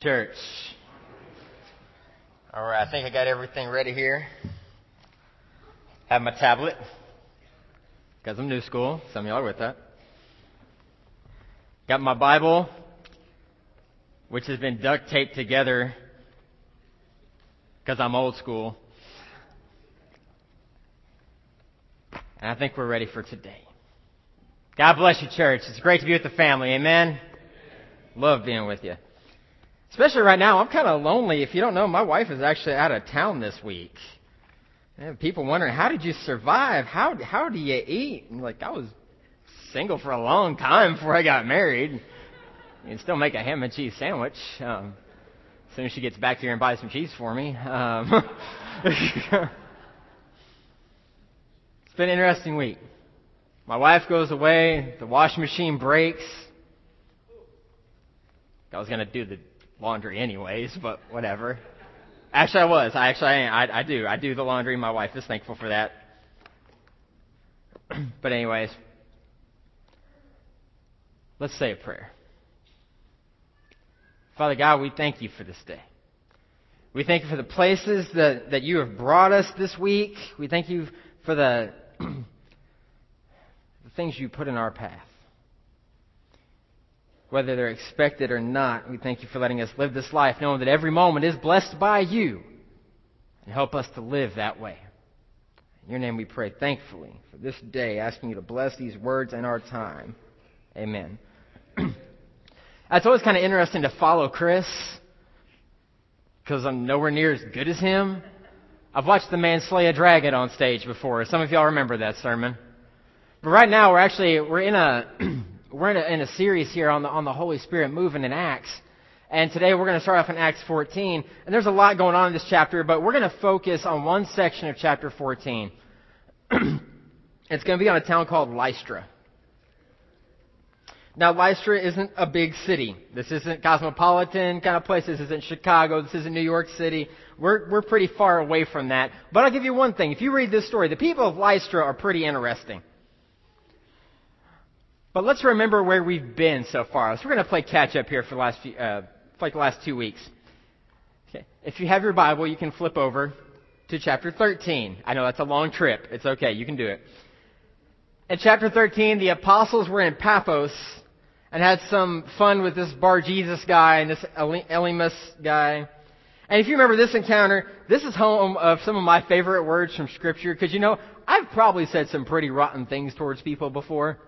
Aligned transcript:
Church. 0.00 0.36
All 2.54 2.62
right, 2.62 2.86
I 2.86 2.88
think 2.88 3.04
I 3.04 3.10
got 3.10 3.26
everything 3.26 3.68
ready 3.68 3.92
here. 3.92 4.28
Have 6.08 6.22
my 6.22 6.30
tablet 6.30 6.76
because 8.22 8.38
I'm 8.38 8.48
new 8.48 8.60
school. 8.60 9.00
Some 9.12 9.24
of 9.24 9.28
y'all 9.28 9.38
are 9.38 9.42
with 9.42 9.58
that. 9.58 9.76
Got 11.88 12.00
my 12.00 12.14
Bible, 12.14 12.68
which 14.28 14.46
has 14.46 14.60
been 14.60 14.80
duct 14.80 15.10
taped 15.10 15.34
together 15.34 15.92
because 17.84 17.98
I'm 17.98 18.14
old 18.14 18.36
school. 18.36 18.76
And 22.40 22.52
I 22.52 22.54
think 22.54 22.76
we're 22.76 22.86
ready 22.86 23.08
for 23.12 23.24
today. 23.24 23.62
God 24.76 24.94
bless 24.94 25.20
you, 25.20 25.28
church. 25.36 25.62
It's 25.68 25.80
great 25.80 26.02
to 26.02 26.06
be 26.06 26.12
with 26.12 26.22
the 26.22 26.30
family. 26.30 26.72
Amen. 26.74 27.18
Love 28.14 28.44
being 28.44 28.64
with 28.68 28.84
you. 28.84 28.94
Especially 29.90 30.20
right 30.20 30.38
now, 30.38 30.58
I'm 30.58 30.68
kind 30.68 30.86
of 30.86 31.02
lonely. 31.02 31.42
If 31.42 31.54
you 31.54 31.60
don't 31.60 31.74
know, 31.74 31.86
my 31.86 32.02
wife 32.02 32.30
is 32.30 32.42
actually 32.42 32.74
out 32.74 32.92
of 32.92 33.06
town 33.06 33.40
this 33.40 33.58
week. 33.64 33.94
And 34.98 35.18
people 35.18 35.46
wondering, 35.46 35.74
how 35.74 35.88
did 35.88 36.04
you 36.04 36.12
survive? 36.12 36.84
How 36.84 37.14
how 37.22 37.48
do 37.48 37.58
you 37.58 37.76
eat? 37.76 38.26
And 38.30 38.42
like 38.42 38.62
I 38.62 38.70
was 38.70 38.86
single 39.72 39.98
for 39.98 40.10
a 40.10 40.20
long 40.20 40.56
time 40.56 40.94
before 40.94 41.14
I 41.14 41.22
got 41.22 41.46
married. 41.46 41.92
You 41.92 42.00
can 42.88 42.98
still 42.98 43.16
make 43.16 43.34
a 43.34 43.42
ham 43.42 43.62
and 43.62 43.72
cheese 43.72 43.94
sandwich. 43.98 44.34
Um, 44.60 44.94
as 45.70 45.76
soon 45.76 45.86
as 45.86 45.92
she 45.92 46.00
gets 46.00 46.16
back 46.16 46.38
here 46.38 46.50
and 46.50 46.58
buys 46.58 46.80
some 46.80 46.88
cheese 46.88 47.12
for 47.16 47.34
me. 47.34 47.54
Um, 47.54 48.10
it's 48.84 49.30
been 51.96 52.08
an 52.08 52.18
interesting 52.18 52.56
week. 52.56 52.78
My 53.66 53.76
wife 53.76 54.02
goes 54.08 54.30
away. 54.30 54.94
The 54.98 55.06
washing 55.06 55.42
machine 55.42 55.78
breaks. 55.78 56.24
I 58.72 58.78
was 58.78 58.88
going 58.88 59.00
to 59.00 59.06
do 59.06 59.24
the 59.24 59.38
laundry 59.80 60.18
anyways, 60.18 60.76
but 60.80 61.00
whatever. 61.10 61.58
Actually, 62.32 62.60
I 62.60 62.66
was. 62.66 62.92
I 62.94 63.08
actually, 63.08 63.28
I, 63.28 63.80
I 63.80 63.82
do. 63.82 64.06
I 64.06 64.16
do 64.16 64.34
the 64.34 64.42
laundry. 64.42 64.76
My 64.76 64.90
wife 64.90 65.10
is 65.14 65.24
thankful 65.26 65.54
for 65.56 65.68
that. 65.68 65.92
but 68.22 68.32
anyways, 68.32 68.70
let's 71.38 71.58
say 71.58 71.72
a 71.72 71.76
prayer. 71.76 72.10
Father 74.36 74.54
God, 74.54 74.80
we 74.80 74.92
thank 74.94 75.20
you 75.22 75.30
for 75.36 75.44
this 75.44 75.56
day. 75.66 75.80
We 76.92 77.04
thank 77.04 77.24
you 77.24 77.30
for 77.30 77.36
the 77.36 77.44
places 77.44 78.06
that, 78.14 78.50
that 78.50 78.62
you 78.62 78.78
have 78.78 78.96
brought 78.96 79.32
us 79.32 79.46
this 79.58 79.76
week. 79.78 80.14
We 80.38 80.48
thank 80.48 80.68
you 80.68 80.86
for 81.24 81.34
the, 81.34 81.72
the 81.98 82.24
things 83.96 84.18
you 84.18 84.28
put 84.28 84.48
in 84.48 84.56
our 84.56 84.70
path 84.70 85.07
whether 87.30 87.56
they're 87.56 87.68
expected 87.68 88.30
or 88.30 88.40
not. 88.40 88.90
We 88.90 88.96
thank 88.96 89.22
you 89.22 89.28
for 89.28 89.38
letting 89.38 89.60
us 89.60 89.70
live 89.76 89.94
this 89.94 90.12
life, 90.12 90.36
knowing 90.40 90.60
that 90.60 90.68
every 90.68 90.90
moment 90.90 91.24
is 91.24 91.36
blessed 91.36 91.78
by 91.78 92.00
you. 92.00 92.42
And 93.44 93.52
help 93.52 93.74
us 93.74 93.86
to 93.94 94.00
live 94.00 94.32
that 94.36 94.60
way. 94.60 94.76
In 95.84 95.90
your 95.90 96.00
name 96.00 96.16
we 96.16 96.24
pray 96.26 96.52
thankfully 96.58 97.18
for 97.30 97.38
this 97.38 97.54
day, 97.70 97.98
asking 97.98 98.30
you 98.30 98.34
to 98.34 98.42
bless 98.42 98.76
these 98.76 98.96
words 98.96 99.32
and 99.32 99.46
our 99.46 99.58
time. 99.58 100.14
Amen. 100.76 101.18
it's 101.78 103.06
always 103.06 103.22
kind 103.22 103.36
of 103.36 103.42
interesting 103.42 103.82
to 103.82 103.92
follow 103.98 104.28
Chris 104.28 104.66
because 106.44 106.64
I'm 106.66 106.86
nowhere 106.86 107.10
near 107.10 107.32
as 107.32 107.40
good 107.52 107.68
as 107.68 107.78
him. 107.78 108.22
I've 108.94 109.06
watched 109.06 109.30
the 109.30 109.36
man 109.36 109.60
slay 109.60 109.86
a 109.86 109.92
dragon 109.92 110.34
on 110.34 110.50
stage 110.50 110.84
before. 110.84 111.24
Some 111.24 111.40
of 111.40 111.50
y'all 111.50 111.66
remember 111.66 111.98
that 111.98 112.16
sermon. 112.16 112.56
But 113.42 113.50
right 113.50 113.68
now 113.68 113.92
we're 113.92 113.98
actually 113.98 114.40
we're 114.40 114.62
in 114.62 114.74
a 114.74 115.12
we're 115.70 115.90
in 115.90 115.96
a, 115.96 116.14
in 116.14 116.20
a 116.20 116.26
series 116.26 116.72
here 116.72 116.88
on 116.88 117.02
the, 117.02 117.08
on 117.08 117.24
the 117.24 117.32
Holy 117.32 117.58
Spirit 117.58 117.90
moving 117.90 118.24
in 118.24 118.32
Acts. 118.32 118.70
And 119.30 119.52
today 119.52 119.74
we're 119.74 119.84
going 119.84 119.98
to 119.98 120.02
start 120.02 120.18
off 120.18 120.30
in 120.30 120.36
Acts 120.36 120.62
14. 120.66 121.24
And 121.44 121.54
there's 121.54 121.66
a 121.66 121.70
lot 121.70 121.98
going 121.98 122.14
on 122.14 122.28
in 122.28 122.32
this 122.32 122.46
chapter, 122.48 122.82
but 122.84 123.02
we're 123.02 123.12
going 123.12 123.28
to 123.28 123.36
focus 123.40 123.82
on 123.84 124.04
one 124.04 124.24
section 124.26 124.68
of 124.68 124.76
chapter 124.76 125.10
14. 125.10 125.70
it's 126.50 127.64
going 127.64 127.78
to 127.78 127.82
be 127.82 127.88
on 127.88 127.96
a 127.96 128.04
town 128.04 128.26
called 128.26 128.48
Lystra. 128.48 129.06
Now, 131.14 131.34
Lystra 131.34 131.80
isn't 131.80 132.12
a 132.16 132.26
big 132.26 132.54
city. 132.64 132.96
This 133.14 133.30
isn't 133.30 133.62
cosmopolitan 133.62 134.60
kind 134.60 134.76
of 134.76 134.84
place. 134.84 135.04
This 135.04 135.20
isn't 135.20 135.42
Chicago. 135.42 136.00
This 136.00 136.14
isn't 136.14 136.32
New 136.32 136.40
York 136.40 136.68
City. 136.78 137.08
We're, 137.38 137.68
we're 137.68 137.82
pretty 137.82 138.06
far 138.06 138.38
away 138.38 138.64
from 138.64 138.90
that. 138.90 139.10
But 139.32 139.44
I'll 139.44 139.50
give 139.50 139.64
you 139.64 139.74
one 139.74 139.94
thing. 139.94 140.12
If 140.12 140.22
you 140.22 140.32
read 140.32 140.50
this 140.50 140.66
story, 140.68 140.88
the 140.88 140.96
people 140.96 141.28
of 141.28 141.36
Lystra 141.36 141.82
are 141.82 141.92
pretty 141.92 142.24
interesting. 142.24 142.82
But 145.12 145.24
let's 145.24 145.42
remember 145.42 145.82
where 145.82 146.04
we've 146.04 146.36
been 146.36 146.66
so 146.70 146.84
far. 146.84 147.16
So 147.16 147.22
we're 147.24 147.34
going 147.34 147.44
to 147.44 147.48
play 147.48 147.62
catch 147.62 147.96
up 147.96 148.08
here 148.08 148.22
for 148.22 148.34
the 148.34 148.40
last 148.40 148.60
few, 148.62 148.74
uh, 148.76 149.02
like 149.40 149.54
the 149.54 149.58
last 149.58 149.78
two 149.84 149.96
weeks. 149.96 150.20
Okay. 151.30 151.46
If 151.62 151.80
you 151.80 151.88
have 151.88 152.02
your 152.02 152.12
Bible, 152.12 152.46
you 152.46 152.56
can 152.56 152.72
flip 152.72 152.96
over 152.96 153.32
to 153.88 153.98
chapter 153.98 154.30
13. 154.30 154.98
I 155.04 155.14
know 155.14 155.24
that's 155.24 155.40
a 155.40 155.44
long 155.44 155.70
trip. 155.70 156.06
It's 156.10 156.26
okay. 156.26 156.52
You 156.52 156.66
can 156.66 156.76
do 156.76 156.86
it. 156.86 157.00
In 158.28 158.38
chapter 158.38 158.68
13, 158.68 159.18
the 159.18 159.30
apostles 159.30 159.88
were 159.88 160.02
in 160.02 160.14
Paphos 160.14 160.72
and 161.50 161.62
had 161.62 161.80
some 161.88 162.24
fun 162.36 162.62
with 162.62 162.74
this 162.74 162.92
Bar 162.92 163.22
Jesus 163.22 163.64
guy 163.66 164.00
and 164.00 164.10
this 164.10 164.22
Elymas 164.36 165.14
guy. 165.42 165.88
And 166.50 166.60
if 166.60 166.66
you 166.66 166.74
remember 166.74 166.96
this 166.96 167.14
encounter, 167.14 167.66
this 167.88 168.02
is 168.02 168.14
home 168.14 168.58
of 168.58 168.80
some 168.84 168.96
of 168.96 169.02
my 169.02 169.26
favorite 169.26 169.64
words 169.64 169.96
from 169.96 170.08
Scripture 170.14 170.52
because 170.52 170.74
you 170.74 170.80
know, 170.80 170.98
I've 171.26 171.48
probably 171.52 171.86
said 171.86 172.08
some 172.08 172.26
pretty 172.26 172.50
rotten 172.50 172.84
things 172.84 173.14
towards 173.14 173.40
people 173.40 173.70
before. 173.70 174.18